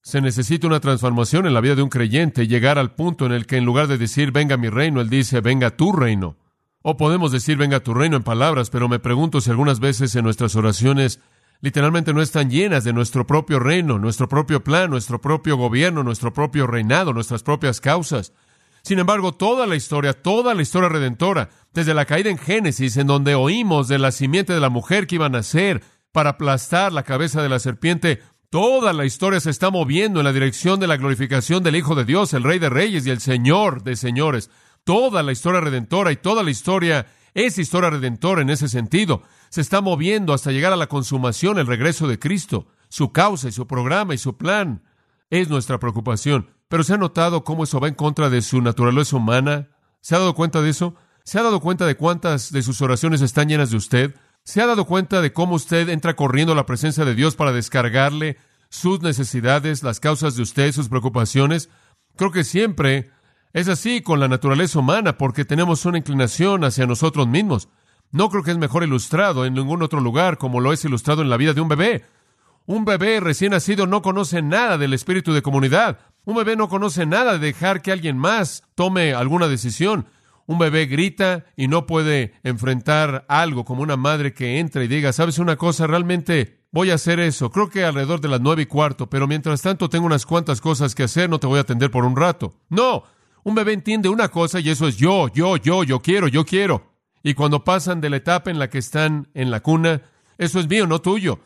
Se 0.02 0.20
necesita 0.20 0.66
una 0.66 0.80
transformación 0.80 1.46
en 1.46 1.54
la 1.54 1.62
vida 1.62 1.76
de 1.76 1.84
un 1.84 1.90
creyente, 1.90 2.48
llegar 2.48 2.80
al 2.80 2.96
punto 2.96 3.28
en 3.28 3.32
el 3.32 3.46
que 3.46 3.58
en 3.58 3.66
lugar 3.66 3.86
de 3.86 4.00
decir 4.00 4.32
venga 4.32 4.58
mi 4.58 4.68
reino, 4.68 5.00
él 5.00 5.12
dice 5.12 5.42
venga 5.42 5.78
tu 5.78 5.92
reino. 5.92 6.38
O 6.82 6.98
podemos 6.98 7.32
decir 7.32 7.56
venga 7.56 7.82
tu 7.82 7.94
reino 7.94 8.18
en 8.18 8.24
palabras, 8.24 8.72
pero 8.72 8.90
me 8.90 8.98
pregunto 8.98 9.42
si 9.42 9.52
algunas 9.52 9.80
veces 9.80 10.16
en 10.16 10.24
nuestras 10.24 10.56
oraciones 10.56 11.20
literalmente 11.62 12.16
no 12.16 12.24
están 12.24 12.50
llenas 12.50 12.84
de 12.84 12.94
nuestro 12.94 13.28
propio 13.28 13.60
reino, 13.60 14.00
nuestro 14.00 14.28
propio 14.28 14.64
plan, 14.64 14.90
nuestro 14.90 15.22
propio 15.22 15.56
gobierno, 15.56 16.02
nuestro 16.02 16.34
propio 16.34 16.66
reinado, 16.66 17.14
nuestras 17.14 17.44
propias 17.44 17.80
causas. 17.80 18.34
Sin 18.82 18.98
embargo, 18.98 19.34
toda 19.34 19.68
la 19.68 19.76
historia, 19.76 20.14
toda 20.14 20.56
la 20.56 20.64
historia 20.64 20.90
redentora, 20.90 21.50
desde 21.76 21.94
la 21.94 22.06
caída 22.06 22.32
en 22.32 22.40
Génesis, 22.40 22.98
en 22.98 23.06
donde 23.06 23.36
oímos 23.36 23.88
de 23.88 24.00
la 24.00 24.12
simiente 24.12 24.54
de 24.54 24.62
la 24.62 24.70
mujer 24.70 25.06
que 25.06 25.16
iba 25.16 25.28
a 25.28 25.30
nacer 25.30 25.84
para 26.12 26.32
aplastar 26.32 26.94
la 26.94 27.04
cabeza 27.04 27.42
de 27.42 27.50
la 27.50 27.60
serpiente, 27.60 28.22
toda 28.50 28.94
la 28.94 29.06
historia 29.06 29.40
se 29.40 29.50
está 29.50 29.70
moviendo 29.70 30.20
en 30.20 30.26
la 30.26 30.34
dirección 30.34 30.80
de 30.80 30.88
la 30.88 30.98
glorificación 30.98 31.64
del 31.64 31.76
Hijo 31.76 31.96
de 31.96 32.06
Dios, 32.06 32.34
el 32.34 32.44
Rey 32.44 32.60
de 32.60 32.70
Reyes 32.70 33.06
y 33.06 33.10
el 33.10 33.20
Señor 33.20 33.84
de 33.84 33.96
Señores. 33.96 34.50
Toda 34.84 35.22
la 35.24 35.32
historia 35.32 35.60
redentora 35.60 36.12
y 36.12 36.16
toda 36.16 36.44
la 36.44 36.52
historia 36.52 37.08
es 37.34 37.58
historia 37.60 37.90
redentora 37.90 38.42
en 38.42 38.50
ese 38.50 38.68
sentido. 38.68 39.22
Se 39.50 39.62
está 39.62 39.82
moviendo 39.82 40.34
hasta 40.34 40.52
llegar 40.52 40.74
a 40.74 40.78
la 40.78 40.88
consumación, 40.88 41.60
el 41.60 41.68
regreso 41.68 42.08
de 42.08 42.20
Cristo. 42.20 42.68
Su 42.90 43.12
causa 43.12 43.50
y 43.50 43.52
su 43.52 43.68
programa 43.68 44.16
y 44.16 44.18
su 44.18 44.38
plan 44.38 44.82
es 45.30 45.50
nuestra 45.50 45.80
preocupación. 45.80 46.50
Pero 46.68 46.84
¿se 46.84 46.94
ha 46.94 46.98
notado 46.98 47.44
cómo 47.44 47.64
eso 47.64 47.80
va 47.80 47.88
en 47.88 47.94
contra 47.94 48.30
de 48.30 48.42
su 48.42 48.62
naturaleza 48.62 49.18
humana? 49.18 49.70
¿Se 50.02 50.16
ha 50.16 50.20
dado 50.20 50.36
cuenta 50.36 50.62
de 50.62 50.70
eso? 50.70 50.96
¿Se 51.24 51.38
ha 51.40 51.44
dado 51.44 51.60
cuenta 51.60 51.86
de 51.86 51.96
cuántas 51.96 52.52
de 52.52 52.64
sus 52.64 52.82
oraciones 52.82 53.22
están 53.22 53.50
llenas 53.50 53.70
de 53.70 53.78
usted? 53.78 54.16
¿Se 54.48 54.62
ha 54.62 54.66
dado 54.66 54.86
cuenta 54.86 55.22
de 55.22 55.34
cómo 55.34 55.56
usted 55.56 55.90
entra 55.90 56.16
corriendo 56.16 56.54
a 56.54 56.56
la 56.56 56.66
presencia 56.66 57.04
de 57.04 57.16
Dios 57.16 57.36
para 57.36 57.52
descargarle 57.52 58.38
sus 58.70 59.02
necesidades, 59.02 59.84
las 59.84 60.00
causas 60.00 60.38
de 60.38 60.42
usted, 60.42 60.72
sus 60.72 60.88
preocupaciones? 60.88 61.70
Creo 62.16 62.32
que 62.32 62.46
siempre 62.46 63.12
es 63.52 63.68
así 63.68 64.00
con 64.00 64.22
la 64.22 64.30
naturaleza 64.30 64.80
humana 64.80 65.18
porque 65.18 65.44
tenemos 65.44 65.86
una 65.86 65.98
inclinación 65.98 66.64
hacia 66.64 66.88
nosotros 66.88 67.28
mismos. 67.28 67.68
No 68.12 68.30
creo 68.30 68.42
que 68.42 68.52
es 68.52 68.58
mejor 68.58 68.84
ilustrado 68.84 69.46
en 69.46 69.54
ningún 69.54 69.84
otro 69.84 70.00
lugar 70.00 70.38
como 70.38 70.62
lo 70.62 70.72
es 70.72 70.86
ilustrado 70.86 71.22
en 71.22 71.30
la 71.30 71.36
vida 71.36 71.54
de 71.54 71.60
un 71.60 71.68
bebé. 71.68 72.06
Un 72.66 72.86
bebé 72.86 73.20
recién 73.20 73.52
nacido 73.52 73.86
no 73.86 74.02
conoce 74.02 74.42
nada 74.42 74.78
del 74.78 74.94
espíritu 74.94 75.34
de 75.34 75.42
comunidad. 75.42 76.00
Un 76.24 76.38
bebé 76.38 76.56
no 76.56 76.70
conoce 76.70 77.06
nada 77.06 77.34
de 77.34 77.40
dejar 77.48 77.82
que 77.82 77.92
alguien 77.92 78.18
más 78.18 78.64
tome 78.76 79.14
alguna 79.14 79.50
decisión. 79.50 80.08
Un 80.48 80.58
bebé 80.58 80.86
grita 80.86 81.46
y 81.56 81.68
no 81.68 81.86
puede 81.86 82.34
enfrentar 82.44 83.26
algo 83.28 83.66
como 83.66 83.84
una 83.84 83.98
madre 83.98 84.34
que 84.34 84.60
entra 84.60 84.84
y 84.84 84.88
diga, 84.88 85.14
¿sabes 85.14 85.40
una 85.40 85.58
cosa? 85.58 85.88
Realmente 85.88 86.62
voy 86.72 86.90
a 86.90 86.96
hacer 86.96 87.20
eso. 87.20 87.52
Creo 87.52 87.70
que 87.70 87.84
alrededor 87.84 88.22
de 88.22 88.30
las 88.30 88.42
nueve 88.42 88.64
y 88.64 88.66
cuarto, 88.66 89.10
pero 89.10 89.28
mientras 89.28 89.62
tanto 89.62 89.90
tengo 89.90 90.06
unas 90.06 90.26
cuantas 90.26 90.62
cosas 90.62 90.96
que 90.96 91.04
hacer, 91.04 91.30
no 91.30 91.40
te 91.40 91.48
voy 91.48 91.58
a 91.58 91.62
atender 91.62 91.92
por 91.92 92.06
un 92.06 92.16
rato. 92.16 92.54
No, 92.70 93.04
un 93.44 93.56
bebé 93.56 93.74
entiende 93.74 94.10
una 94.10 94.30
cosa 94.30 94.60
y 94.60 94.70
eso 94.70 94.88
es 94.88 94.98
yo, 94.98 95.28
yo, 95.30 95.58
yo, 95.58 95.84
yo 95.84 96.02
quiero, 96.02 96.28
yo 96.28 96.46
quiero. 96.46 96.94
Y 97.24 97.34
cuando 97.34 97.64
pasan 97.64 98.00
de 98.00 98.10
la 98.10 98.18
etapa 98.18 98.50
en 98.50 98.58
la 98.58 98.70
que 98.70 98.78
están 98.78 99.28
en 99.34 99.52
la 99.52 99.60
cuna, 99.60 100.02
eso 100.38 100.60
es 100.60 100.70
mío, 100.70 100.88
no 100.88 101.02
tuyo. 101.02 101.40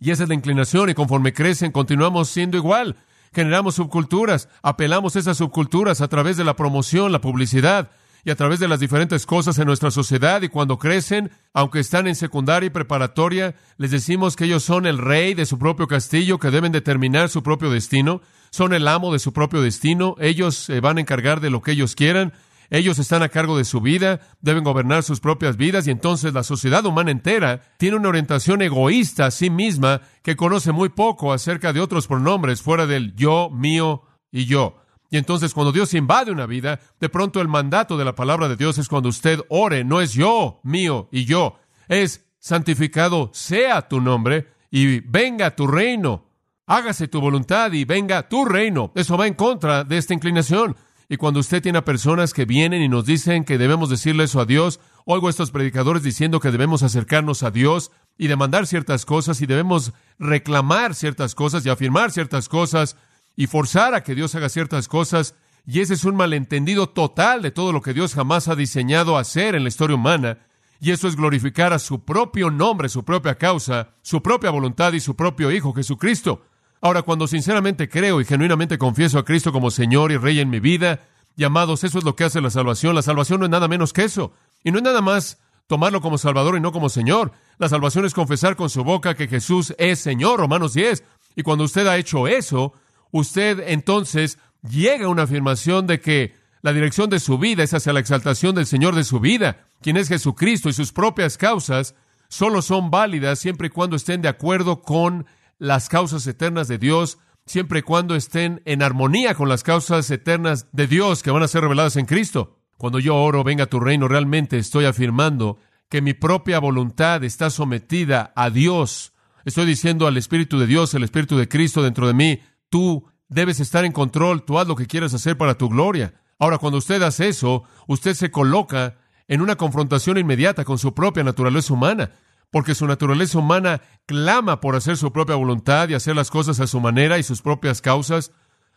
Y 0.00 0.10
esa 0.10 0.22
es 0.22 0.28
la 0.28 0.34
inclinación 0.34 0.88
y 0.88 0.94
conforme 0.94 1.32
crecen 1.32 1.72
continuamos 1.72 2.28
siendo 2.28 2.56
igual. 2.56 2.96
Generamos 3.34 3.74
subculturas, 3.74 4.48
apelamos 4.62 5.14
a 5.14 5.18
esas 5.18 5.36
subculturas 5.36 6.00
a 6.00 6.08
través 6.08 6.38
de 6.38 6.44
la 6.44 6.56
promoción, 6.56 7.12
la 7.12 7.20
publicidad 7.20 7.90
y 8.26 8.30
a 8.30 8.34
través 8.34 8.58
de 8.58 8.66
las 8.66 8.80
diferentes 8.80 9.24
cosas 9.24 9.56
en 9.60 9.66
nuestra 9.66 9.92
sociedad 9.92 10.42
y 10.42 10.48
cuando 10.48 10.80
crecen, 10.80 11.30
aunque 11.54 11.78
están 11.78 12.08
en 12.08 12.16
secundaria 12.16 12.66
y 12.66 12.70
preparatoria, 12.70 13.54
les 13.76 13.92
decimos 13.92 14.34
que 14.34 14.46
ellos 14.46 14.64
son 14.64 14.84
el 14.84 14.98
rey 14.98 15.34
de 15.34 15.46
su 15.46 15.60
propio 15.60 15.86
castillo, 15.86 16.40
que 16.40 16.50
deben 16.50 16.72
determinar 16.72 17.28
su 17.28 17.44
propio 17.44 17.70
destino, 17.70 18.20
son 18.50 18.74
el 18.74 18.88
amo 18.88 19.12
de 19.12 19.20
su 19.20 19.32
propio 19.32 19.62
destino, 19.62 20.16
ellos 20.18 20.56
se 20.56 20.80
van 20.80 20.98
a 20.98 21.02
encargar 21.02 21.40
de 21.40 21.50
lo 21.50 21.62
que 21.62 21.70
ellos 21.70 21.94
quieran, 21.94 22.32
ellos 22.68 22.98
están 22.98 23.22
a 23.22 23.28
cargo 23.28 23.56
de 23.56 23.64
su 23.64 23.80
vida, 23.80 24.18
deben 24.40 24.64
gobernar 24.64 25.04
sus 25.04 25.20
propias 25.20 25.56
vidas 25.56 25.86
y 25.86 25.92
entonces 25.92 26.34
la 26.34 26.42
sociedad 26.42 26.84
humana 26.84 27.12
entera 27.12 27.62
tiene 27.78 27.96
una 27.96 28.08
orientación 28.08 28.60
egoísta 28.60 29.26
a 29.26 29.30
sí 29.30 29.50
misma 29.50 30.00
que 30.24 30.34
conoce 30.34 30.72
muy 30.72 30.88
poco 30.88 31.32
acerca 31.32 31.72
de 31.72 31.80
otros 31.80 32.08
pronombres 32.08 32.60
fuera 32.60 32.88
del 32.88 33.14
yo, 33.14 33.50
mío 33.50 34.02
y 34.32 34.46
yo. 34.46 34.78
Y 35.10 35.18
entonces 35.18 35.54
cuando 35.54 35.72
Dios 35.72 35.94
invade 35.94 36.32
una 36.32 36.46
vida, 36.46 36.80
de 37.00 37.08
pronto 37.08 37.40
el 37.40 37.48
mandato 37.48 37.96
de 37.96 38.04
la 38.04 38.14
palabra 38.14 38.48
de 38.48 38.56
Dios 38.56 38.78
es 38.78 38.88
cuando 38.88 39.08
usted 39.08 39.40
ore, 39.48 39.84
no 39.84 40.00
es 40.00 40.12
yo, 40.12 40.60
mío 40.62 41.08
y 41.12 41.24
yo, 41.24 41.58
es 41.88 42.26
santificado 42.38 43.30
sea 43.32 43.88
tu 43.88 44.00
nombre 44.00 44.48
y 44.70 45.00
venga 45.00 45.54
tu 45.54 45.66
reino. 45.66 46.26
Hágase 46.66 47.06
tu 47.06 47.20
voluntad 47.20 47.72
y 47.72 47.84
venga 47.84 48.28
tu 48.28 48.44
reino. 48.44 48.90
Eso 48.94 49.16
va 49.16 49.26
en 49.26 49.34
contra 49.34 49.84
de 49.84 49.98
esta 49.98 50.14
inclinación. 50.14 50.76
Y 51.08 51.16
cuando 51.16 51.38
usted 51.38 51.62
tiene 51.62 51.78
a 51.78 51.84
personas 51.84 52.34
que 52.34 52.44
vienen 52.44 52.82
y 52.82 52.88
nos 52.88 53.06
dicen 53.06 53.44
que 53.44 53.58
debemos 53.58 53.88
decirle 53.88 54.24
eso 54.24 54.40
a 54.40 54.44
Dios, 54.44 54.80
oigo 55.04 55.28
a 55.28 55.30
estos 55.30 55.52
predicadores 55.52 56.02
diciendo 56.02 56.40
que 56.40 56.50
debemos 56.50 56.82
acercarnos 56.82 57.44
a 57.44 57.52
Dios 57.52 57.92
y 58.18 58.26
demandar 58.26 58.66
ciertas 58.66 59.06
cosas 59.06 59.40
y 59.40 59.46
debemos 59.46 59.92
reclamar 60.18 60.96
ciertas 60.96 61.36
cosas 61.36 61.64
y 61.64 61.70
afirmar 61.70 62.10
ciertas 62.10 62.48
cosas 62.48 62.96
y 63.36 63.46
forzar 63.46 63.94
a 63.94 64.02
que 64.02 64.14
Dios 64.14 64.34
haga 64.34 64.48
ciertas 64.48 64.88
cosas. 64.88 65.34
Y 65.66 65.80
ese 65.80 65.94
es 65.94 66.04
un 66.04 66.16
malentendido 66.16 66.88
total 66.88 67.42
de 67.42 67.50
todo 67.50 67.72
lo 67.72 67.82
que 67.82 67.92
Dios 67.92 68.14
jamás 68.14 68.48
ha 68.48 68.56
diseñado 68.56 69.18
hacer 69.18 69.54
en 69.54 69.62
la 69.62 69.68
historia 69.68 69.96
humana. 69.96 70.38
Y 70.80 70.90
eso 70.90 71.08
es 71.08 71.16
glorificar 71.16 71.72
a 71.72 71.78
su 71.78 72.04
propio 72.04 72.50
nombre, 72.50 72.88
su 72.88 73.04
propia 73.04 73.36
causa, 73.36 73.90
su 74.02 74.22
propia 74.22 74.50
voluntad 74.50 74.92
y 74.92 75.00
su 75.00 75.16
propio 75.16 75.50
Hijo 75.50 75.72
Jesucristo. 75.72 76.42
Ahora, 76.80 77.02
cuando 77.02 77.26
sinceramente 77.26 77.88
creo 77.88 78.20
y 78.20 78.24
genuinamente 78.24 78.78
confieso 78.78 79.18
a 79.18 79.24
Cristo 79.24 79.52
como 79.52 79.70
Señor 79.70 80.12
y 80.12 80.18
Rey 80.18 80.40
en 80.40 80.50
mi 80.50 80.60
vida, 80.60 81.00
llamados, 81.36 81.84
eso 81.84 81.98
es 81.98 82.04
lo 82.04 82.14
que 82.14 82.24
hace 82.24 82.40
la 82.40 82.50
salvación. 82.50 82.94
La 82.94 83.02
salvación 83.02 83.40
no 83.40 83.46
es 83.46 83.50
nada 83.50 83.68
menos 83.68 83.92
que 83.92 84.04
eso. 84.04 84.32
Y 84.62 84.70
no 84.70 84.78
es 84.78 84.84
nada 84.84 85.00
más 85.00 85.38
tomarlo 85.66 86.00
como 86.00 86.18
Salvador 86.18 86.56
y 86.56 86.60
no 86.60 86.72
como 86.72 86.88
Señor. 86.88 87.32
La 87.58 87.68
salvación 87.68 88.04
es 88.04 88.14
confesar 88.14 88.56
con 88.56 88.70
su 88.70 88.84
boca 88.84 89.14
que 89.14 89.28
Jesús 89.28 89.74
es 89.78 89.98
Señor, 89.98 90.40
Romanos 90.40 90.74
10. 90.74 91.02
Y 91.34 91.42
cuando 91.42 91.64
usted 91.64 91.86
ha 91.86 91.96
hecho 91.96 92.28
eso, 92.28 92.74
usted 93.10 93.64
entonces 93.66 94.38
llega 94.68 95.06
a 95.06 95.10
una 95.10 95.22
afirmación 95.22 95.86
de 95.86 96.00
que 96.00 96.34
la 96.62 96.72
dirección 96.72 97.10
de 97.10 97.20
su 97.20 97.38
vida 97.38 97.62
es 97.62 97.74
hacia 97.74 97.92
la 97.92 98.00
exaltación 98.00 98.54
del 98.54 98.66
Señor 98.66 98.94
de 98.94 99.04
su 99.04 99.20
vida, 99.20 99.68
quien 99.80 99.96
es 99.96 100.08
Jesucristo, 100.08 100.68
y 100.68 100.72
sus 100.72 100.92
propias 100.92 101.38
causas 101.38 101.94
solo 102.28 102.62
son 102.62 102.90
válidas 102.90 103.38
siempre 103.38 103.68
y 103.68 103.70
cuando 103.70 103.96
estén 103.96 104.22
de 104.22 104.28
acuerdo 104.28 104.82
con 104.82 105.26
las 105.58 105.88
causas 105.88 106.26
eternas 106.26 106.68
de 106.68 106.78
Dios, 106.78 107.18
siempre 107.44 107.80
y 107.80 107.82
cuando 107.82 108.16
estén 108.16 108.62
en 108.64 108.82
armonía 108.82 109.34
con 109.34 109.48
las 109.48 109.62
causas 109.62 110.10
eternas 110.10 110.66
de 110.72 110.86
Dios 110.86 111.22
que 111.22 111.30
van 111.30 111.42
a 111.42 111.48
ser 111.48 111.62
reveladas 111.62 111.96
en 111.96 112.06
Cristo. 112.06 112.58
Cuando 112.76 112.98
yo 112.98 113.16
oro, 113.16 113.44
venga 113.44 113.66
tu 113.66 113.80
reino, 113.80 114.08
realmente 114.08 114.58
estoy 114.58 114.84
afirmando 114.84 115.58
que 115.88 116.02
mi 116.02 116.14
propia 116.14 116.58
voluntad 116.58 117.22
está 117.24 117.48
sometida 117.48 118.32
a 118.34 118.50
Dios. 118.50 119.12
Estoy 119.44 119.64
diciendo 119.64 120.06
al 120.06 120.16
Espíritu 120.16 120.58
de 120.58 120.66
Dios, 120.66 120.92
el 120.94 121.04
Espíritu 121.04 121.36
de 121.38 121.48
Cristo 121.48 121.82
dentro 121.82 122.08
de 122.08 122.14
mí, 122.14 122.40
tú 122.68 123.04
debes 123.28 123.60
estar 123.60 123.84
en 123.84 123.92
control, 123.92 124.44
tú 124.44 124.58
haz 124.58 124.68
lo 124.68 124.76
que 124.76 124.86
quieras 124.86 125.14
hacer 125.14 125.36
para 125.36 125.56
tu 125.56 125.68
gloria. 125.68 126.14
Ahora, 126.38 126.58
cuando 126.58 126.78
usted 126.78 127.02
hace 127.02 127.28
eso, 127.28 127.64
usted 127.86 128.14
se 128.14 128.30
coloca 128.30 128.98
en 129.28 129.40
una 129.40 129.56
confrontación 129.56 130.18
inmediata 130.18 130.64
con 130.64 130.78
su 130.78 130.94
propia 130.94 131.24
naturaleza 131.24 131.72
humana 131.72 132.12
porque 132.50 132.74
su 132.74 132.86
naturaleza 132.86 133.38
humana 133.38 133.82
clama 134.06 134.60
por 134.60 134.76
hacer 134.76 134.96
su 134.96 135.12
propia 135.12 135.36
voluntad 135.36 135.88
y 135.88 135.94
hacer 135.94 136.16
las 136.16 136.30
cosas 136.30 136.60
a 136.60 136.66
su 136.66 136.80
manera 136.80 137.18
y 137.18 137.22
sus 137.22 137.42
propias 137.42 137.80
causas. 137.80 138.32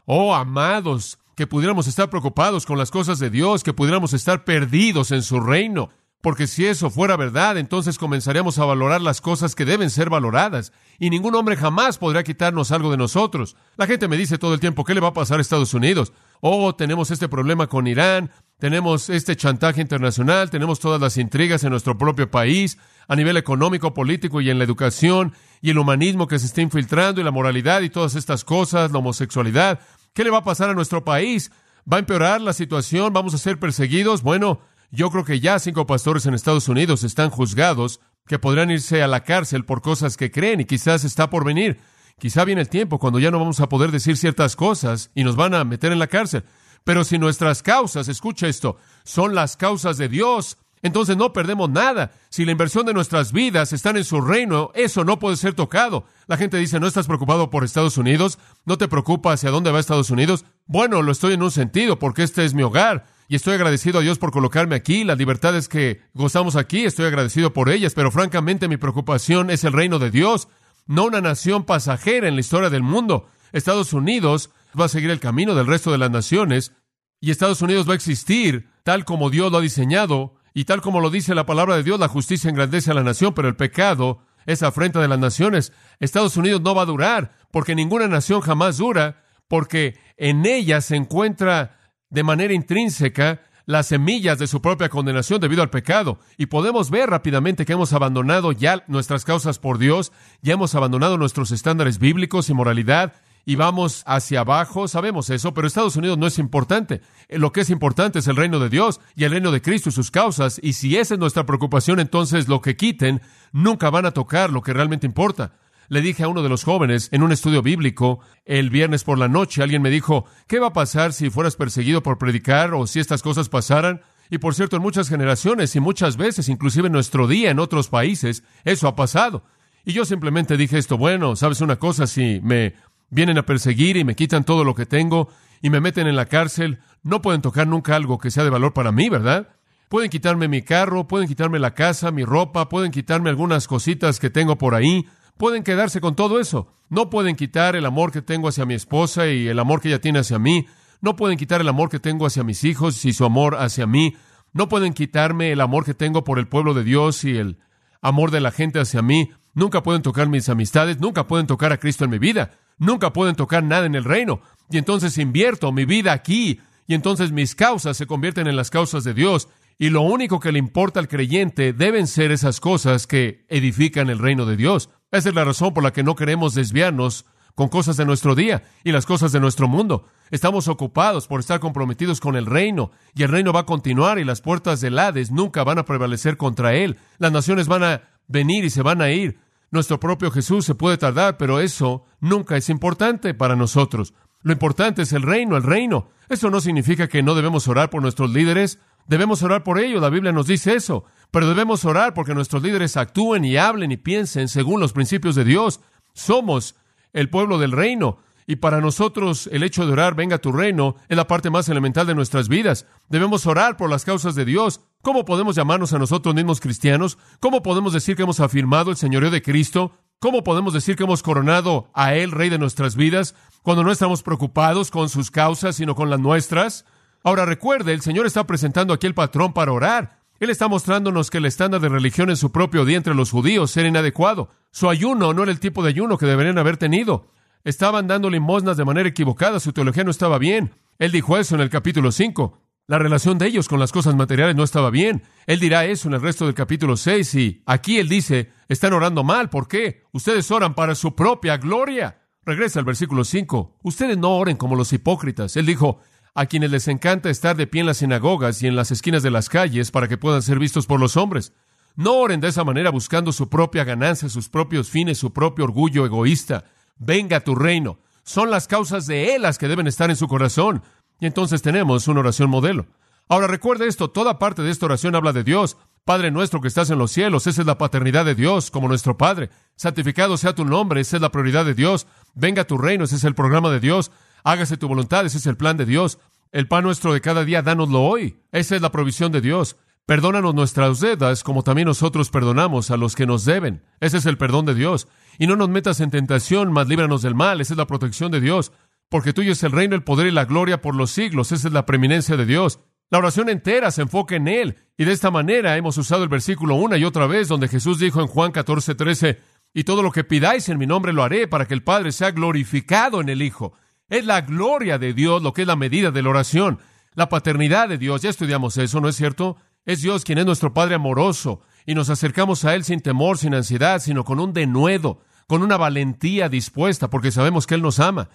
Oh, 0.05 0.34
amados, 0.34 1.19
que 1.36 1.48
pudiéramos 1.48 1.88
estar 1.88 2.10
preocupados 2.10 2.65
con 2.65 2.77
las 2.77 2.91
cosas 2.91 3.19
de 3.19 3.29
Dios, 3.29 3.63
que 3.63 3.74
pudiéramos 3.74 4.13
estar 4.13 4.43
perdidos 4.43 5.12
en 5.12 5.22
su 5.22 5.39
reino. 5.39 5.89
Porque 6.21 6.47
si 6.47 6.65
eso 6.65 6.89
fuera 6.89 7.15
verdad, 7.15 7.57
entonces 7.57 7.97
comenzaríamos 7.97 8.59
a 8.59 8.65
valorar 8.65 9.01
las 9.01 9.21
cosas 9.21 9.55
que 9.55 9.63
deben 9.63 9.89
ser 9.89 10.09
valoradas, 10.09 10.73
y 10.99 11.09
ningún 11.09 11.33
hombre 11.35 11.55
jamás 11.55 11.97
podrá 11.97 12.23
quitarnos 12.23 12.71
algo 12.71 12.91
de 12.91 12.97
nosotros. 12.97 13.55
La 13.77 13.88
gente 13.88 14.09
me 14.09 14.17
dice 14.17 14.38
todo 14.38 14.53
el 14.53 14.59
tiempo, 14.59 14.83
¿qué 14.83 14.93
le 14.93 14.99
va 14.99 15.09
a 15.09 15.13
pasar 15.13 15.38
a 15.38 15.41
Estados 15.41 15.73
Unidos? 15.73 16.11
Oh, 16.41 16.75
tenemos 16.75 17.09
este 17.11 17.29
problema 17.29 17.67
con 17.67 17.88
Irán, 17.88 18.31
tenemos 18.57 19.09
este 19.09 19.38
chantaje 19.38 19.79
internacional, 19.79 20.49
tenemos 20.49 20.81
todas 20.81 20.99
las 20.99 21.15
intrigas 21.17 21.63
en 21.63 21.69
nuestro 21.69 21.97
propio 21.97 22.29
país, 22.29 22.77
a 23.07 23.15
nivel 23.15 23.38
económico, 23.38 23.93
político 23.93 24.41
y 24.41 24.49
en 24.49 24.57
la 24.57 24.65
educación, 24.65 25.33
y 25.61 25.69
el 25.69 25.77
humanismo 25.77 26.27
que 26.27 26.38
se 26.38 26.47
está 26.47 26.61
infiltrando, 26.61 27.21
y 27.21 27.23
la 27.23 27.31
moralidad 27.31 27.79
y 27.79 27.89
todas 27.89 28.15
estas 28.15 28.43
cosas, 28.43 28.91
la 28.91 28.99
homosexualidad. 28.99 29.79
¿Qué 30.13 30.25
le 30.25 30.31
va 30.31 30.39
a 30.39 30.43
pasar 30.43 30.69
a 30.69 30.73
nuestro 30.73 31.05
país? 31.05 31.49
¿Va 31.91 31.95
a 31.95 32.01
empeorar 32.01 32.41
la 32.41 32.51
situación? 32.51 33.13
¿Vamos 33.13 33.33
a 33.33 33.38
ser 33.38 33.57
perseguidos? 33.57 34.21
Bueno, 34.21 34.59
yo 34.91 35.12
creo 35.12 35.24
que 35.24 35.39
ya 35.39 35.60
cinco 35.60 35.86
pastores 35.86 36.25
en 36.25 36.34
Estados 36.34 36.67
Unidos 36.67 37.03
están 37.03 37.29
juzgados 37.29 38.00
que 38.25 38.39
podrían 38.39 38.72
irse 38.72 39.01
a 39.01 39.08
la 39.08 39.24
cárcel 39.24 39.65
por 39.65 39.81
cosas 39.81 40.17
que 40.17 40.31
creen 40.31 40.62
y 40.62 40.65
quizás 40.65 41.03
está 41.03 41.29
por 41.29 41.46
venir. 41.46 41.79
Quizá 42.19 42.43
viene 42.43 42.62
el 42.62 42.69
tiempo 42.69 43.00
cuando 43.00 43.19
ya 43.19 43.31
no 43.31 43.39
vamos 43.39 43.60
a 43.60 43.69
poder 43.69 43.91
decir 43.91 44.17
ciertas 44.17 44.55
cosas 44.55 45.10
y 45.15 45.24
nos 45.24 45.36
van 45.36 45.53
a 45.53 45.63
meter 45.63 45.91
en 45.91 46.00
la 46.00 46.08
cárcel. 46.08 46.43
Pero 46.84 47.03
si 47.03 47.17
nuestras 47.17 47.63
causas, 47.63 48.08
escucha 48.08 48.48
esto, 48.48 48.77
son 49.03 49.36
las 49.36 49.58
causas 49.58 49.98
de 49.98 50.10
Dios, 50.10 50.58
entonces 50.81 51.17
no 51.17 51.34
perdemos 51.34 51.69
nada. 51.69 52.12
Si 52.29 52.46
la 52.46 52.51
inversión 52.51 52.86
de 52.86 52.93
nuestras 52.93 53.31
vidas 53.31 53.74
están 53.74 53.98
en 53.98 54.03
su 54.03 54.22
reino, 54.22 54.72
eso 54.74 55.03
no 55.03 55.19
puede 55.19 55.38
ser 55.38 55.53
tocado. 55.53 56.05
La 56.27 56.38
gente 56.38 56.58
dice, 56.58 56.79
¿no 56.79 56.88
estás 56.88 57.08
preocupado 57.08 57.50
por 57.50 57.63
Estados 57.63 57.98
Unidos? 57.98 58.39
¿No 58.65 58.77
te 58.77 58.88
preocupa 58.88 59.34
hacia 59.34 59.51
dónde 59.51 59.72
va 59.72 59.79
Estados 59.79 60.10
Unidos? 60.10 60.46
Bueno, 60.65 61.01
lo 61.01 61.12
estoy 61.12 61.34
en 61.34 61.43
un 61.43 61.51
sentido, 61.51 62.00
porque 62.00 62.24
este 62.24 62.46
es 62.46 62.53
mi 62.53 62.63
hogar 62.63 63.05
y 63.29 63.36
estoy 63.36 63.53
agradecido 63.53 64.00
a 64.00 64.01
Dios 64.01 64.17
por 64.17 64.31
colocarme 64.31 64.75
aquí, 64.75 65.03
las 65.03 65.19
libertades 65.19 65.69
que 65.69 66.01
gozamos 66.15 66.55
aquí, 66.55 66.83
estoy 66.86 67.05
agradecido 67.05 67.53
por 67.53 67.69
ellas, 67.69 67.93
pero 67.93 68.09
francamente 68.09 68.67
mi 68.67 68.77
preocupación 68.77 69.51
es 69.51 69.63
el 69.63 69.71
reino 69.71 70.00
de 70.00 70.09
Dios, 70.09 70.48
no 70.88 71.05
una 71.05 71.21
nación 71.21 71.63
pasajera 71.63 72.27
en 72.27 72.33
la 72.33 72.41
historia 72.41 72.71
del 72.71 72.81
mundo. 72.81 73.29
Estados 73.51 73.93
Unidos 73.93 74.50
va 74.77 74.86
a 74.86 74.89
seguir 74.89 75.12
el 75.12 75.19
camino 75.19 75.53
del 75.53 75.67
resto 75.67 75.91
de 75.91 76.00
las 76.00 76.09
naciones 76.09 76.74
y 77.21 77.29
Estados 77.29 77.62
Unidos 77.62 77.88
va 77.88 77.93
a 77.93 77.98
existir 77.98 78.67
tal 78.83 79.05
como 79.05 79.29
Dios 79.29 79.51
lo 79.51 79.59
ha 79.59 79.62
diseñado 79.62 80.33
y 80.55 80.65
tal 80.65 80.81
como 80.81 81.00
lo 81.00 81.12
dice 81.12 81.36
la 81.36 81.45
palabra 81.45 81.75
de 81.75 81.83
Dios, 81.83 82.00
la 82.00 82.07
justicia 82.07 82.50
engrandece 82.50 82.89
a 82.89 82.95
la 82.95 83.03
nación, 83.03 83.36
pero 83.36 83.48
el 83.48 83.55
pecado 83.55 84.24
es 84.48 84.63
afrenta 84.63 85.00
de 85.00 85.07
las 85.07 85.19
naciones. 85.19 85.71
Estados 86.00 86.36
Unidos 86.36 86.62
no 86.62 86.74
va 86.74 86.81
a 86.81 86.88
durar 86.88 87.36
porque 87.51 87.75
ninguna 87.75 88.07
nación 88.07 88.41
jamás 88.41 88.77
dura 88.77 89.24
porque 89.48 90.00
en 90.17 90.48
ella 90.48 90.81
se 90.81 90.95
encuentra 90.95 91.78
de 92.09 92.23
manera 92.23 92.53
intrínseca 92.53 93.41
las 93.65 93.85
semillas 93.87 94.39
de 94.39 94.47
su 94.47 94.63
propia 94.63 94.89
condenación 94.89 95.39
debido 95.39 95.61
al 95.61 95.69
pecado. 95.69 96.19
Y 96.37 96.47
podemos 96.47 96.89
ver 96.89 97.11
rápidamente 97.11 97.65
que 97.65 97.73
hemos 97.73 97.93
abandonado 97.93 98.51
ya 98.51 98.83
nuestras 98.87 99.25
causas 99.25 99.59
por 99.59 99.77
Dios, 99.77 100.11
ya 100.41 100.53
hemos 100.53 100.73
abandonado 100.73 101.19
nuestros 101.19 101.51
estándares 101.51 101.99
bíblicos 101.99 102.49
y 102.49 102.55
moralidad, 102.55 103.13
y 103.45 103.55
vamos 103.55 104.03
hacia 104.05 104.41
abajo, 104.41 104.87
sabemos 104.87 105.29
eso, 105.29 105.53
pero 105.53 105.67
Estados 105.67 105.95
Unidos 105.95 106.17
no 106.17 106.27
es 106.27 106.39
importante. 106.39 107.01
Lo 107.29 107.51
que 107.51 107.61
es 107.61 107.69
importante 107.69 108.19
es 108.19 108.27
el 108.27 108.35
reino 108.35 108.59
de 108.59 108.69
Dios 108.69 108.99
y 109.15 109.23
el 109.23 109.31
reino 109.31 109.51
de 109.51 109.61
Cristo 109.61 109.89
y 109.89 109.91
sus 109.91 110.11
causas, 110.11 110.59
y 110.63 110.73
si 110.73 110.97
esa 110.97 111.13
es 111.13 111.19
nuestra 111.19 111.45
preocupación, 111.45 111.99
entonces 111.99 112.47
lo 112.47 112.61
que 112.61 112.75
quiten 112.75 113.21
nunca 113.51 113.89
van 113.89 114.05
a 114.05 114.11
tocar 114.11 114.49
lo 114.49 114.61
que 114.61 114.73
realmente 114.73 115.05
importa. 115.05 115.53
Le 115.89 116.01
dije 116.01 116.24
a 116.24 116.27
uno 116.27 116.43
de 116.43 116.50
los 116.50 116.63
jóvenes 116.63 117.10
en 117.12 117.24
un 117.24 117.31
estudio 117.31 117.63
bíblico 117.63 118.19
el 118.46 118.69
viernes 118.69 119.03
por 119.03 119.17
la 119.17 119.27
noche, 119.27 119.63
alguien 119.63 119.81
me 119.81 119.89
dijo, 119.89 120.25
¿qué 120.48 120.60
va 120.60 120.67
a 120.67 120.74
pasar 120.74 121.13
si 121.13 121.31
fueras 121.31 121.55
perseguido 121.55 122.03
por 122.03 122.19
predicar 122.19 122.75
o 122.75 122.86
si 122.86 123.00
estas 123.00 123.24
cosas 123.24 123.50
pasaran? 123.50 124.01
Y 124.29 124.38
por 124.38 124.53
cierto, 124.53 124.75
en 124.75 124.84
muchas 124.84 125.10
generaciones 125.10 125.75
y 125.75 125.79
muchas 125.79 126.15
veces, 126.15 126.48
inclusive 126.48 126.88
en 126.88 126.93
nuestro 126.93 127.27
día, 127.27 127.50
en 127.50 127.57
otros 127.57 127.90
países, 127.90 128.44
eso 128.66 128.87
ha 128.87 128.96
pasado. 128.96 129.44
Y 129.83 129.94
yo 129.94 130.05
simplemente 130.05 130.57
dije 130.57 130.77
esto, 130.77 130.96
bueno, 130.96 131.35
sabes 131.35 131.61
una 131.61 131.77
cosa, 131.77 132.05
si 132.05 132.40
me 132.44 132.75
vienen 133.09 133.40
a 133.40 133.46
perseguir 133.48 133.98
y 133.98 134.03
me 134.03 134.16
quitan 134.16 134.44
todo 134.44 134.63
lo 134.63 134.75
que 134.75 134.85
tengo 134.85 135.29
y 135.59 135.72
me 135.72 135.81
meten 135.81 136.05
en 136.05 136.16
la 136.16 136.27
cárcel, 136.27 136.77
no 137.01 137.24
pueden 137.24 137.42
tocar 137.42 137.66
nunca 137.66 137.96
algo 137.96 138.20
que 138.20 138.29
sea 138.29 138.44
de 138.44 138.51
valor 138.51 138.74
para 138.74 138.92
mí, 138.92 139.09
¿verdad? 139.09 139.50
Pueden 139.90 140.11
quitarme 140.11 140.48
mi 140.48 140.61
carro, 140.61 141.07
pueden 141.07 141.27
quitarme 141.27 141.57
la 141.57 141.74
casa, 141.74 142.11
mi 142.11 142.24
ropa, 142.25 142.70
pueden 142.70 142.92
quitarme 142.92 143.31
algunas 143.31 143.68
cositas 143.68 144.20
que 144.20 144.29
tengo 144.29 144.59
por 144.59 144.75
ahí, 144.75 145.07
pueden 145.39 145.63
quedarse 145.63 146.01
con 146.01 146.17
todo 146.17 146.41
eso. 146.41 146.67
No 146.89 147.09
pueden 147.09 147.37
quitar 147.37 147.77
el 147.77 147.85
amor 147.85 148.11
que 148.11 148.21
tengo 148.21 148.49
hacia 148.49 148.65
mi 148.65 148.73
esposa 148.73 149.27
y 149.27 149.47
el 149.47 149.57
amor 149.57 149.79
que 149.79 149.87
ella 149.87 150.01
tiene 150.01 150.19
hacia 150.19 150.37
mí. 150.37 150.67
No 150.99 151.15
pueden 151.15 151.37
quitar 151.37 151.61
el 151.61 151.69
amor 151.69 151.89
que 151.89 151.97
tengo 151.97 152.25
hacia 152.25 152.43
mis 152.43 152.65
hijos 152.65 153.05
y 153.05 153.13
su 153.13 153.23
amor 153.23 153.55
hacia 153.55 153.87
mí. 153.87 154.17
No 154.51 154.67
pueden 154.67 154.93
quitarme 154.93 155.53
el 155.53 155.61
amor 155.61 155.85
que 155.85 155.93
tengo 155.93 156.25
por 156.25 156.39
el 156.39 156.49
pueblo 156.49 156.73
de 156.73 156.83
Dios 156.83 157.23
y 157.23 157.37
el 157.37 157.57
amor 158.01 158.31
de 158.31 158.41
la 158.41 158.51
gente 158.51 158.81
hacia 158.81 159.01
mí. 159.01 159.31
Nunca 159.53 159.81
pueden 159.81 160.01
tocar 160.01 160.27
mis 160.27 160.49
amistades, 160.49 160.99
nunca 160.99 161.25
pueden 161.25 161.47
tocar 161.47 161.71
a 161.71 161.77
Cristo 161.77 162.03
en 162.03 162.11
mi 162.11 162.19
vida, 162.19 162.51
nunca 162.77 163.13
pueden 163.13 163.35
tocar 163.35 163.63
nada 163.63 163.85
en 163.85 163.95
el 163.95 164.03
reino. 164.03 164.41
Y 164.69 164.77
entonces 164.77 165.17
invierto 165.17 165.71
mi 165.71 165.85
vida 165.85 166.11
aquí, 166.11 166.59
y 166.85 166.95
entonces 166.95 167.31
mis 167.31 167.55
causas 167.55 167.95
se 167.95 168.07
convierten 168.07 168.47
en 168.47 168.57
las 168.57 168.69
causas 168.69 169.05
de 169.05 169.13
Dios. 169.13 169.47
Y 169.77 169.89
lo 169.89 170.01
único 170.01 170.41
que 170.41 170.51
le 170.51 170.59
importa 170.59 170.99
al 170.99 171.07
creyente 171.07 171.71
deben 171.71 172.07
ser 172.07 172.31
esas 172.33 172.59
cosas 172.59 173.07
que 173.07 173.45
edifican 173.47 174.09
el 174.09 174.19
reino 174.19 174.45
de 174.45 174.57
Dios. 174.57 174.89
Esa 175.11 175.29
es 175.29 175.35
la 175.35 175.43
razón 175.43 175.74
por 175.74 175.83
la 175.83 175.91
que 175.91 176.03
no 176.03 176.15
queremos 176.15 176.53
desviarnos 176.53 177.25
con 177.55 177.67
cosas 177.67 177.98
de 177.98 178.05
nuestro 178.05 178.35
día 178.35 178.63
y 178.83 178.91
las 178.91 179.07
cosas 179.07 179.31
de 179.31 179.39
nuestro 179.39 179.67
mundo. 179.67 180.05
Estamos 180.29 180.67
ocupados 180.67 181.27
por 181.27 181.39
estar 181.39 181.59
comprometidos 181.59 182.19
con 182.19 182.35
el 182.35 182.45
reino 182.45 182.91
y 183.15 183.24
el 183.24 183.29
reino 183.29 183.51
va 183.51 183.61
a 183.61 183.65
continuar 183.65 184.19
y 184.19 184.24
las 184.24 184.41
puertas 184.41 184.81
del 184.81 185.00
Hades 185.00 185.31
nunca 185.31 185.63
van 185.63 185.79
a 185.79 185.85
prevalecer 185.85 186.37
contra 186.37 186.75
él. 186.75 186.98
Las 187.17 187.31
naciones 187.31 187.67
van 187.67 187.83
a 187.83 188.03
venir 188.27 188.63
y 188.65 188.69
se 188.69 188.83
van 188.83 189.01
a 189.01 189.09
ir. 189.09 189.39
Nuestro 189.72 190.00
propio 190.00 190.29
Jesús 190.29 190.63
se 190.65 190.75
puede 190.75 190.98
tardar, 190.98 191.37
pero 191.37 191.59
eso 191.59 192.05
nunca 192.19 192.55
es 192.55 192.69
importante 192.69 193.33
para 193.33 193.55
nosotros. 193.55 194.13
Lo 194.41 194.53
importante 194.53 195.01
es 195.01 195.11
el 195.11 195.24
reino, 195.24 195.57
el 195.57 195.63
reino. 195.63 196.09
Eso 196.29 196.50
no 196.50 196.61
significa 196.61 197.07
que 197.07 197.24
no 197.24 197.35
debemos 197.35 197.67
orar 197.67 197.89
por 197.89 198.01
nuestros 198.01 198.31
líderes. 198.31 198.79
Debemos 199.09 199.41
orar 199.41 199.63
por 199.63 199.79
ellos. 199.79 200.03
La 200.03 200.11
Biblia 200.11 200.31
nos 200.31 200.45
dice 200.45 200.75
eso. 200.75 201.03
Pero 201.31 201.50
debemos 201.50 201.83
orar 201.83 202.13
porque 202.13 202.35
nuestros 202.35 202.61
líderes 202.61 202.95
actúen 202.95 203.43
y 203.43 203.57
hablen 203.57 203.91
y 203.91 203.98
piensen 203.98 204.48
según 204.48 204.79
los 204.79 204.93
principios 204.93 205.33
de 205.33 205.43
Dios. 205.43 205.81
Somos 206.13 206.75
el 207.11 207.27
pueblo 207.27 207.57
del 207.57 207.72
reino. 207.72 208.19
Y 208.45 208.57
para 208.57 208.81
nosotros 208.81 209.50
el 209.51 209.63
hecho 209.63 209.87
de 209.87 209.93
orar, 209.93 210.13
venga 210.13 210.37
tu 210.37 210.51
reino, 210.51 210.95
es 211.07 211.17
la 211.17 211.27
parte 211.27 211.50
más 211.50 211.67
elemental 211.69 212.05
de 212.05 212.13
nuestras 212.13 212.50
vidas. 212.50 212.85
Debemos 213.09 213.48
orar 213.48 213.77
por 213.77 213.89
las 213.89 214.05
causas 214.05 214.35
de 214.35 214.45
Dios. 214.45 214.81
¿Cómo 215.01 215.25
podemos 215.25 215.55
llamarnos 215.55 215.91
a 215.93 216.00
nosotros 216.00 216.35
mismos 216.35 216.59
cristianos? 216.59 217.17
¿Cómo 217.39 217.63
podemos 217.63 217.93
decir 217.93 218.15
que 218.15 218.24
hemos 218.24 218.39
afirmado 218.39 218.91
el 218.91 218.98
señorío 218.98 219.31
de 219.31 219.41
Cristo? 219.41 219.91
¿Cómo 220.19 220.43
podemos 220.43 220.74
decir 220.74 220.95
que 220.95 221.03
hemos 221.03 221.24
coronado 221.24 221.89
a 221.93 222.13
Él, 222.13 222.31
Rey 222.31 222.50
de 222.50 222.59
nuestras 222.59 222.95
vidas, 222.95 223.33
cuando 223.63 223.83
no 223.83 223.91
estamos 223.91 224.22
preocupados 224.22 224.91
con 224.91 225.09
sus 225.09 225.31
causas, 225.31 225.77
sino 225.77 225.95
con 225.95 226.11
las 226.11 226.19
nuestras? 226.19 226.85
Ahora 227.24 227.46
recuerde, 227.46 227.94
el 227.94 228.01
Señor 228.01 228.25
está 228.25 228.46
presentando 228.46 228.94
aquí 228.94 229.08
el 229.08 229.14
patrón 229.14 229.53
para 229.53 229.72
orar. 229.72 230.20
Él 230.40 230.50
está 230.50 230.68
mostrándonos 230.70 231.29
que 231.29 231.40
el 231.40 231.46
estándar 231.46 231.82
de 231.82 231.90
religión 231.90 232.29
en 232.29 232.38
su 232.38 232.51
propio 232.51 232.86
día 232.86 232.98
entre 232.98 233.14
los 233.14 233.32
judíos 233.32 233.75
era 233.75 233.90
inadecuado. 233.90 234.50
Su 234.72 234.90
ayuno 234.90 235.34
no 235.34 235.44
era 235.44 235.51
el 235.51 235.60
tipo 235.60 235.84
de 235.84 235.90
ayuno 235.90 236.18
que 236.18 236.25
deberían 236.25 236.58
haber 236.58 236.77
tenido. 236.77 237.32
Estaban 237.66 238.08
dando 238.08 238.29
limosnas 238.29 238.77
de 238.77 238.86
manera 238.86 239.10
equivocada, 239.10 239.60
su 239.60 239.74
teología 239.74 240.05
no 240.05 240.12
estaba 240.12 240.38
bien. 240.38 240.72
Él 240.98 241.12
dijo 241.12 241.38
eso 241.38 241.55
en 241.55 241.62
el 241.62 241.70
capítulo 241.70 242.12
5. 242.12 242.62
La 242.88 242.98
relación 242.98 243.38
de 243.38 243.48
ellos 243.48 243.68
con 243.68 243.79
las 243.79 243.92
cosas 243.92 244.16
materiales 244.16 244.55
no 244.55 244.64
estaba 244.64 244.90
bien. 244.90 245.24
Él 245.46 245.60
dirá 245.60 245.86
eso 245.86 246.08
en 246.08 246.16
el 246.16 246.22
resto 246.22 246.46
del 246.46 246.55
capítulo 246.55 246.98
6 246.98 247.36
y 247.36 247.62
aquí 247.66 248.00
él 248.00 248.08
dice, 248.10 248.50
están 248.70 248.94
orando 248.94 249.24
mal. 249.24 249.50
¿Por 249.50 249.68
qué? 249.68 250.05
Ustedes 250.14 250.50
oran 250.50 250.74
para 250.74 250.96
su 250.96 251.16
propia 251.16 251.58
gloria. 251.58 252.22
Regresa 252.46 252.79
al 252.79 252.86
versículo 252.86 253.25
5. 253.25 253.77
Ustedes 253.84 254.18
no 254.18 254.32
oren 254.38 254.58
como 254.58 254.75
los 254.75 254.92
hipócritas. 254.92 255.55
Él 255.55 255.68
dijo, 255.68 256.00
a 256.33 256.46
quienes 256.46 256.72
les 256.72 256.87
encanta 256.87 257.29
estar 257.29 257.55
de 257.55 257.68
pie 257.68 257.81
en 257.81 257.87
las 257.87 257.98
sinagogas 257.98 258.61
y 258.63 258.68
en 258.68 258.75
las 258.75 258.92
esquinas 258.92 259.24
de 259.24 259.31
las 259.31 259.50
calles 259.50 259.92
para 259.92 260.07
que 260.07 260.18
puedan 260.18 260.42
ser 260.42 260.59
vistos 260.59 260.85
por 260.85 261.00
los 261.00 261.18
hombres. 261.18 261.53
No 261.96 262.13
oren 262.13 262.39
de 262.39 262.48
esa 262.48 262.63
manera 262.63 262.92
buscando 262.92 263.31
su 263.31 263.50
propia 263.50 263.83
ganancia, 263.83 264.29
sus 264.29 264.50
propios 264.50 264.89
fines, 264.89 265.18
su 265.18 265.33
propio 265.33 265.65
orgullo 265.65 266.05
egoísta. 266.05 266.65
Venga 266.98 267.42
tu 267.42 267.55
reino. 267.55 268.00
Son 268.24 268.50
las 268.51 268.68
causas 268.68 269.05
de 269.07 269.35
Él 269.35 269.42
las 269.42 269.57
que 269.57 269.68
deben 269.68 269.87
estar 269.87 270.09
en 270.09 270.15
su 270.15 270.27
corazón. 270.27 270.83
Y 271.20 271.25
entonces 271.25 271.61
tenemos 271.61 272.07
una 272.07 272.22
oración 272.22 272.50
modelo. 272.50 272.85
Ahora 273.27 273.48
recuerde 273.48 273.87
esto, 273.87 274.09
toda 274.09 274.39
parte 274.39 274.61
de 274.61 274.72
esta 274.72 274.85
oración 274.85 275.15
habla 275.15 275.33
de 275.33 275.44
Dios. 275.44 275.77
Padre 276.05 276.31
nuestro 276.31 276.61
que 276.61 276.68
estás 276.68 276.89
en 276.89 276.98
los 276.98 277.11
cielos, 277.11 277.46
esa 277.46 277.61
es 277.61 277.68
la 277.68 277.77
paternidad 277.77 278.25
de 278.25 278.33
Dios 278.33 278.72
como 278.72 278.87
nuestro 278.87 279.18
Padre. 279.18 279.50
Santificado 279.75 280.37
sea 280.37 280.55
tu 280.55 280.65
nombre, 280.65 281.01
esa 281.01 281.18
es 281.18 281.22
la 281.22 281.31
prioridad 281.31 281.65
de 281.65 281.75
Dios. 281.75 282.07
Venga 282.33 282.65
tu 282.65 282.77
reino, 282.77 283.03
ese 283.03 283.18
es 283.18 283.24
el 283.24 283.35
programa 283.35 283.70
de 283.70 283.79
Dios. 283.79 284.11
Hágase 284.43 284.77
tu 284.77 284.87
voluntad, 284.87 285.25
ese 285.25 285.37
es 285.37 285.45
el 285.45 285.57
plan 285.57 285.77
de 285.77 285.85
Dios. 285.85 286.19
El 286.51 286.67
pan 286.67 286.83
nuestro 286.83 287.13
de 287.13 287.21
cada 287.21 287.45
día, 287.45 287.61
dánoslo 287.61 288.01
hoy. 288.01 288.39
Esa 288.51 288.75
es 288.75 288.81
la 288.81 288.91
provisión 288.91 289.31
de 289.31 289.41
Dios. 289.41 289.77
Perdónanos 290.05 290.55
nuestras 290.55 290.99
deudas, 290.99 291.43
como 291.43 291.61
también 291.61 291.87
nosotros 291.87 292.31
perdonamos 292.31 292.89
a 292.89 292.97
los 292.97 293.15
que 293.15 293.27
nos 293.27 293.45
deben. 293.45 293.83
Ese 293.99 294.17
es 294.17 294.25
el 294.25 294.39
perdón 294.39 294.65
de 294.65 294.73
Dios. 294.73 295.07
Y 295.37 295.45
no 295.45 295.55
nos 295.55 295.69
metas 295.69 295.99
en 295.99 296.09
tentación, 296.09 296.71
mas 296.73 296.87
líbranos 296.87 297.21
del 297.21 297.35
mal. 297.35 297.61
Esa 297.61 297.73
es 297.73 297.77
la 297.77 297.85
protección 297.85 298.31
de 298.31 298.41
Dios. 298.41 298.71
porque 299.09 299.33
tuyo 299.33 299.53
es 299.53 299.63
el 299.63 299.71
reino, 299.71 299.95
el 299.95 300.03
poder 300.03 300.27
y 300.27 300.31
la 300.31 300.45
gloria 300.45 300.81
por 300.81 300.95
los 300.95 301.11
siglos. 301.11 301.51
Esa 301.51 301.67
es 301.67 301.73
la 301.73 301.85
preeminencia 301.85 302.37
de 302.37 302.45
Dios. 302.45 302.79
La 303.09 303.17
oración 303.17 303.49
entera 303.49 303.89
se 303.89 304.03
enfoca 304.03 304.35
en 304.35 304.47
Él. 304.47 304.77
Y 304.97 305.05
de 305.05 305.11
esta 305.11 305.31
manera 305.31 305.77
hemos 305.77 305.97
usado 305.97 306.23
el 306.23 306.29
versículo 306.29 306.75
una 306.75 306.97
y 306.97 307.03
otra 307.03 307.25
vez, 307.25 307.47
donde 307.47 307.67
Jesús 307.67 307.99
dijo 307.99 308.21
en 308.21 308.27
Juan 308.27 308.51
14, 308.51 308.93
13, 308.95 309.39
y 309.73 309.83
todo 309.83 310.03
lo 310.03 310.11
que 310.11 310.23
pidáis 310.23 310.69
en 310.69 310.77
mi 310.77 310.85
nombre 310.85 311.13
lo 311.13 311.23
haré 311.23 311.47
para 311.47 311.67
que 311.67 311.73
el 311.73 311.83
Padre 311.83 312.11
sea 312.11 312.31
glorificado 312.31 313.19
en 313.21 313.29
el 313.29 313.41
Hijo. 313.41 313.73
Es 314.09 314.25
la 314.25 314.41
gloria 314.41 314.98
de 314.98 315.13
Dios 315.13 315.41
lo 315.41 315.53
que 315.53 315.61
es 315.61 315.67
la 315.67 315.75
medida 315.75 316.11
de 316.11 316.22
la 316.22 316.29
oración. 316.29 316.79
La 317.13 317.29
paternidad 317.29 317.89
de 317.89 317.98
Dios, 317.98 318.22
ya 318.22 318.29
estudiamos 318.29 318.77
eso, 318.77 319.00
¿no 319.01 319.07
es 319.07 319.15
cierto? 319.15 319.57
Es 319.85 320.01
Dios 320.01 320.24
quien 320.24 320.37
es 320.39 320.45
nuestro 320.45 320.74
Padre 320.74 320.95
amoroso 320.95 321.61
y 321.85 321.95
nos 321.95 322.09
acercamos 322.09 322.65
a 322.65 322.75
Él 322.75 322.83
sin 322.83 323.01
temor, 323.01 323.37
sin 323.37 323.53
ansiedad, 323.55 324.00
sino 324.00 324.24
con 324.24 324.39
un 324.39 324.53
denuedo, 324.53 325.22
con 325.48 325.63
una 325.63 325.77
valentía 325.77 326.50
dispuesta, 326.50 327.09
porque 327.09 327.31
sabemos 327.31 327.65
que 327.65 327.75
Él 327.75 327.81
nos 327.81 328.00
ama. 328.00 328.29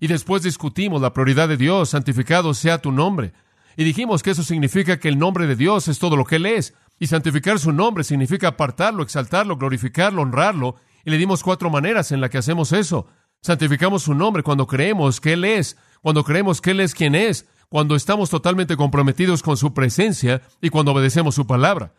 Y 0.00 0.08
después 0.08 0.42
discutimos 0.42 1.00
la 1.00 1.12
prioridad 1.12 1.48
de 1.48 1.56
Dios, 1.56 1.90
santificado 1.90 2.54
sea 2.54 2.78
tu 2.78 2.92
nombre. 2.92 3.32
Y 3.76 3.84
dijimos 3.84 4.22
que 4.22 4.30
eso 4.30 4.42
significa 4.42 4.98
que 4.98 5.08
el 5.08 5.18
nombre 5.18 5.46
de 5.46 5.56
Dios 5.56 5.88
es 5.88 5.98
todo 5.98 6.16
lo 6.16 6.24
que 6.24 6.36
Él 6.36 6.46
es. 6.46 6.74
Y 6.98 7.06
santificar 7.06 7.58
su 7.58 7.72
nombre 7.72 8.04
significa 8.04 8.48
apartarlo, 8.48 9.02
exaltarlo, 9.02 9.56
glorificarlo, 9.56 10.22
honrarlo. 10.22 10.76
Y 11.04 11.10
le 11.10 11.18
dimos 11.18 11.42
cuatro 11.42 11.70
maneras 11.70 12.12
en 12.12 12.20
las 12.20 12.30
que 12.30 12.38
hacemos 12.38 12.72
eso. 12.72 13.06
Santificamos 13.42 14.04
su 14.04 14.14
nombre 14.14 14.44
cuando 14.44 14.68
creemos 14.68 15.20
que 15.20 15.32
Él 15.32 15.44
es, 15.44 15.76
cuando 16.00 16.22
creemos 16.22 16.60
que 16.60 16.70
Él 16.70 16.78
es 16.78 16.94
quien 16.94 17.16
es, 17.16 17.48
cuando 17.68 17.96
estamos 17.96 18.30
totalmente 18.30 18.76
comprometidos 18.76 19.42
con 19.42 19.56
su 19.56 19.74
presencia 19.74 20.42
y 20.60 20.70
cuando 20.70 20.92
obedecemos 20.92 21.34
su 21.34 21.44
palabra. 21.44 21.92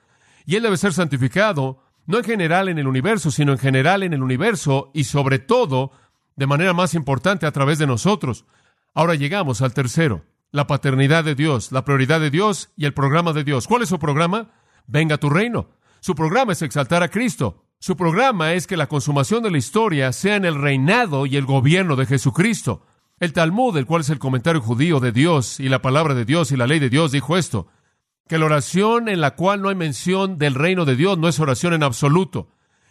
Y 0.45 0.55
Él 0.55 0.63
debe 0.63 0.77
ser 0.77 0.93
santificado, 0.93 1.83
no 2.05 2.17
en 2.17 2.23
general 2.23 2.69
en 2.69 2.79
el 2.79 2.87
universo, 2.87 3.29
sino 3.29 3.51
en 3.51 3.57
general 3.57 4.03
en 4.03 4.13
el 4.13 4.23
universo 4.23 4.89
y 4.93 5.03
sobre 5.03 5.37
todo, 5.39 5.91
de 6.37 6.47
manera 6.47 6.71
más 6.71 6.93
importante, 6.93 7.45
a 7.45 7.51
través 7.51 7.77
de 7.77 7.87
nosotros. 7.87 8.45
Ahora 8.93 9.15
llegamos 9.15 9.61
al 9.61 9.73
tercero 9.73 10.23
la 10.53 10.67
paternidad 10.67 11.25
de 11.25 11.35
Dios, 11.35 11.71
la 11.71 11.83
prioridad 11.83 12.21
de 12.21 12.29
Dios 12.29 12.69
y 12.77 12.85
el 12.85 12.93
programa 12.93 13.33
de 13.33 13.43
Dios. 13.43 13.67
¿Cuál 13.67 13.81
es 13.81 13.89
su 13.89 13.99
programa? 13.99 14.51
Venga 14.87 15.17
tu 15.17 15.29
reino. 15.29 15.71
Su 15.99 16.15
programa 16.15 16.53
es 16.53 16.61
exaltar 16.61 17.03
a 17.03 17.09
Cristo. 17.09 17.62
Su 17.83 17.97
programa 17.97 18.53
es 18.53 18.65
que 18.65 18.77
la 18.77 18.87
consumación 18.87 19.43
de 19.43 19.51
la 19.51 19.57
historia 19.57 20.13
sea 20.13 20.37
en 20.37 20.45
el 20.45 20.55
reinado 20.55 21.25
y 21.25 21.35
el 21.35 21.43
gobierno 21.43 21.97
de 21.97 22.05
Jesucristo. 22.05 22.81
El 23.19 23.33
Talmud, 23.33 23.75
el 23.75 23.85
cual 23.85 24.03
es 24.03 24.09
el 24.09 24.19
comentario 24.19 24.61
judío 24.61 25.01
de 25.01 25.11
Dios 25.11 25.59
y 25.59 25.67
la 25.67 25.81
palabra 25.81 26.13
de 26.13 26.23
Dios 26.23 26.53
y 26.53 26.55
la 26.55 26.65
ley 26.65 26.79
de 26.79 26.89
Dios, 26.89 27.11
dijo 27.11 27.35
esto, 27.35 27.67
que 28.29 28.37
la 28.37 28.45
oración 28.45 29.09
en 29.09 29.19
la 29.19 29.35
cual 29.35 29.61
no 29.61 29.67
hay 29.67 29.75
mención 29.75 30.37
del 30.37 30.55
reino 30.55 30.85
de 30.85 30.95
Dios 30.95 31.17
no 31.17 31.27
es 31.27 31.37
oración 31.41 31.73
en 31.73 31.83
absoluto, 31.83 32.47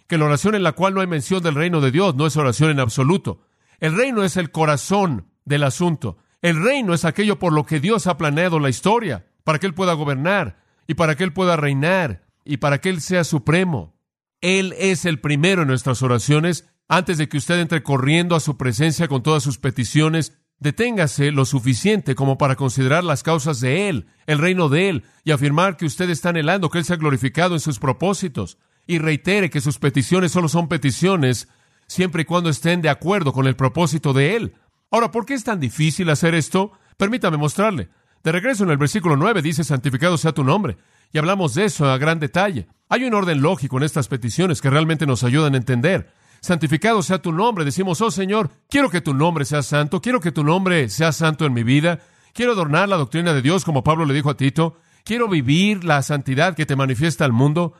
que 0.08 0.18
la 0.18 0.26
oración 0.26 0.56
en 0.56 0.62
la 0.62 0.72
cual 0.72 0.92
no 0.92 1.00
hay 1.00 1.06
mención 1.06 1.42
del 1.42 1.54
reino 1.54 1.80
de 1.80 1.90
Dios 1.90 2.14
no 2.14 2.26
es 2.26 2.36
oración 2.36 2.68
en 2.68 2.80
absoluto. 2.80 3.40
El 3.80 3.96
reino 3.96 4.24
es 4.24 4.36
el 4.36 4.50
corazón 4.50 5.26
del 5.46 5.64
asunto. 5.64 6.18
El 6.42 6.62
reino 6.62 6.92
es 6.92 7.06
aquello 7.06 7.38
por 7.38 7.54
lo 7.54 7.64
que 7.64 7.80
Dios 7.80 8.06
ha 8.06 8.18
planeado 8.18 8.58
la 8.58 8.68
historia, 8.68 9.24
para 9.42 9.58
que 9.58 9.64
Él 9.64 9.72
pueda 9.72 9.94
gobernar 9.94 10.58
y 10.86 10.92
para 10.92 11.16
que 11.16 11.24
Él 11.24 11.32
pueda 11.32 11.56
reinar 11.56 12.26
y 12.44 12.58
para 12.58 12.82
que 12.82 12.90
Él 12.90 13.00
sea 13.00 13.24
supremo. 13.24 13.94
Él 14.42 14.74
es 14.76 15.06
el 15.06 15.20
primero 15.20 15.62
en 15.62 15.68
nuestras 15.68 16.02
oraciones. 16.02 16.68
Antes 16.88 17.16
de 17.16 17.28
que 17.28 17.38
usted 17.38 17.58
entre 17.60 17.82
corriendo 17.82 18.36
a 18.36 18.40
su 18.40 18.58
presencia 18.58 19.08
con 19.08 19.22
todas 19.22 19.42
sus 19.42 19.56
peticiones, 19.56 20.36
deténgase 20.58 21.30
lo 21.30 21.44
suficiente 21.44 22.14
como 22.14 22.36
para 22.36 22.56
considerar 22.56 23.04
las 23.04 23.22
causas 23.22 23.60
de 23.60 23.88
Él, 23.88 24.06
el 24.26 24.38
reino 24.38 24.68
de 24.68 24.90
Él, 24.90 25.04
y 25.24 25.30
afirmar 25.30 25.76
que 25.76 25.86
usted 25.86 26.10
está 26.10 26.28
anhelando 26.28 26.68
que 26.68 26.78
Él 26.78 26.84
sea 26.84 26.96
glorificado 26.96 27.54
en 27.54 27.60
sus 27.60 27.78
propósitos. 27.78 28.58
Y 28.84 28.98
reitere 28.98 29.48
que 29.48 29.60
sus 29.60 29.78
peticiones 29.78 30.32
solo 30.32 30.48
son 30.48 30.68
peticiones 30.68 31.48
siempre 31.86 32.22
y 32.22 32.24
cuando 32.24 32.50
estén 32.50 32.82
de 32.82 32.88
acuerdo 32.88 33.32
con 33.32 33.46
el 33.46 33.54
propósito 33.54 34.12
de 34.12 34.34
Él. 34.36 34.54
Ahora, 34.90 35.12
¿por 35.12 35.24
qué 35.24 35.34
es 35.34 35.44
tan 35.44 35.60
difícil 35.60 36.10
hacer 36.10 36.34
esto? 36.34 36.72
Permítame 36.96 37.36
mostrarle. 37.36 37.90
De 38.24 38.32
regreso 38.32 38.64
en 38.64 38.70
el 38.70 38.78
versículo 38.78 39.16
9 39.16 39.40
dice, 39.40 39.62
santificado 39.62 40.18
sea 40.18 40.32
tu 40.32 40.42
nombre. 40.44 40.76
Y 41.12 41.18
hablamos 41.18 41.54
de 41.54 41.64
eso 41.64 41.90
a 41.90 41.98
gran 41.98 42.18
detalle. 42.18 42.68
Hay 42.88 43.04
un 43.04 43.14
orden 43.14 43.42
lógico 43.42 43.78
en 43.78 43.84
estas 43.84 44.08
peticiones 44.08 44.60
que 44.60 44.70
realmente 44.70 45.06
nos 45.06 45.24
ayudan 45.24 45.54
a 45.54 45.58
entender. 45.58 46.12
Santificado 46.40 47.02
sea 47.02 47.22
tu 47.22 47.32
nombre. 47.32 47.64
Decimos, 47.64 48.00
oh 48.00 48.10
Señor, 48.10 48.50
quiero 48.68 48.90
que 48.90 49.00
tu 49.00 49.14
nombre 49.14 49.44
sea 49.44 49.62
santo, 49.62 50.00
quiero 50.00 50.20
que 50.20 50.32
tu 50.32 50.42
nombre 50.42 50.88
sea 50.88 51.12
santo 51.12 51.44
en 51.46 51.52
mi 51.52 51.62
vida, 51.62 52.00
quiero 52.34 52.52
adornar 52.52 52.88
la 52.88 52.96
doctrina 52.96 53.32
de 53.32 53.42
Dios 53.42 53.64
como 53.64 53.84
Pablo 53.84 54.04
le 54.04 54.14
dijo 54.14 54.30
a 54.30 54.36
Tito, 54.36 54.76
quiero 55.04 55.28
vivir 55.28 55.84
la 55.84 56.02
santidad 56.02 56.56
que 56.56 56.66
te 56.66 56.76
manifiesta 56.76 57.24
al 57.24 57.32
mundo. 57.32 57.74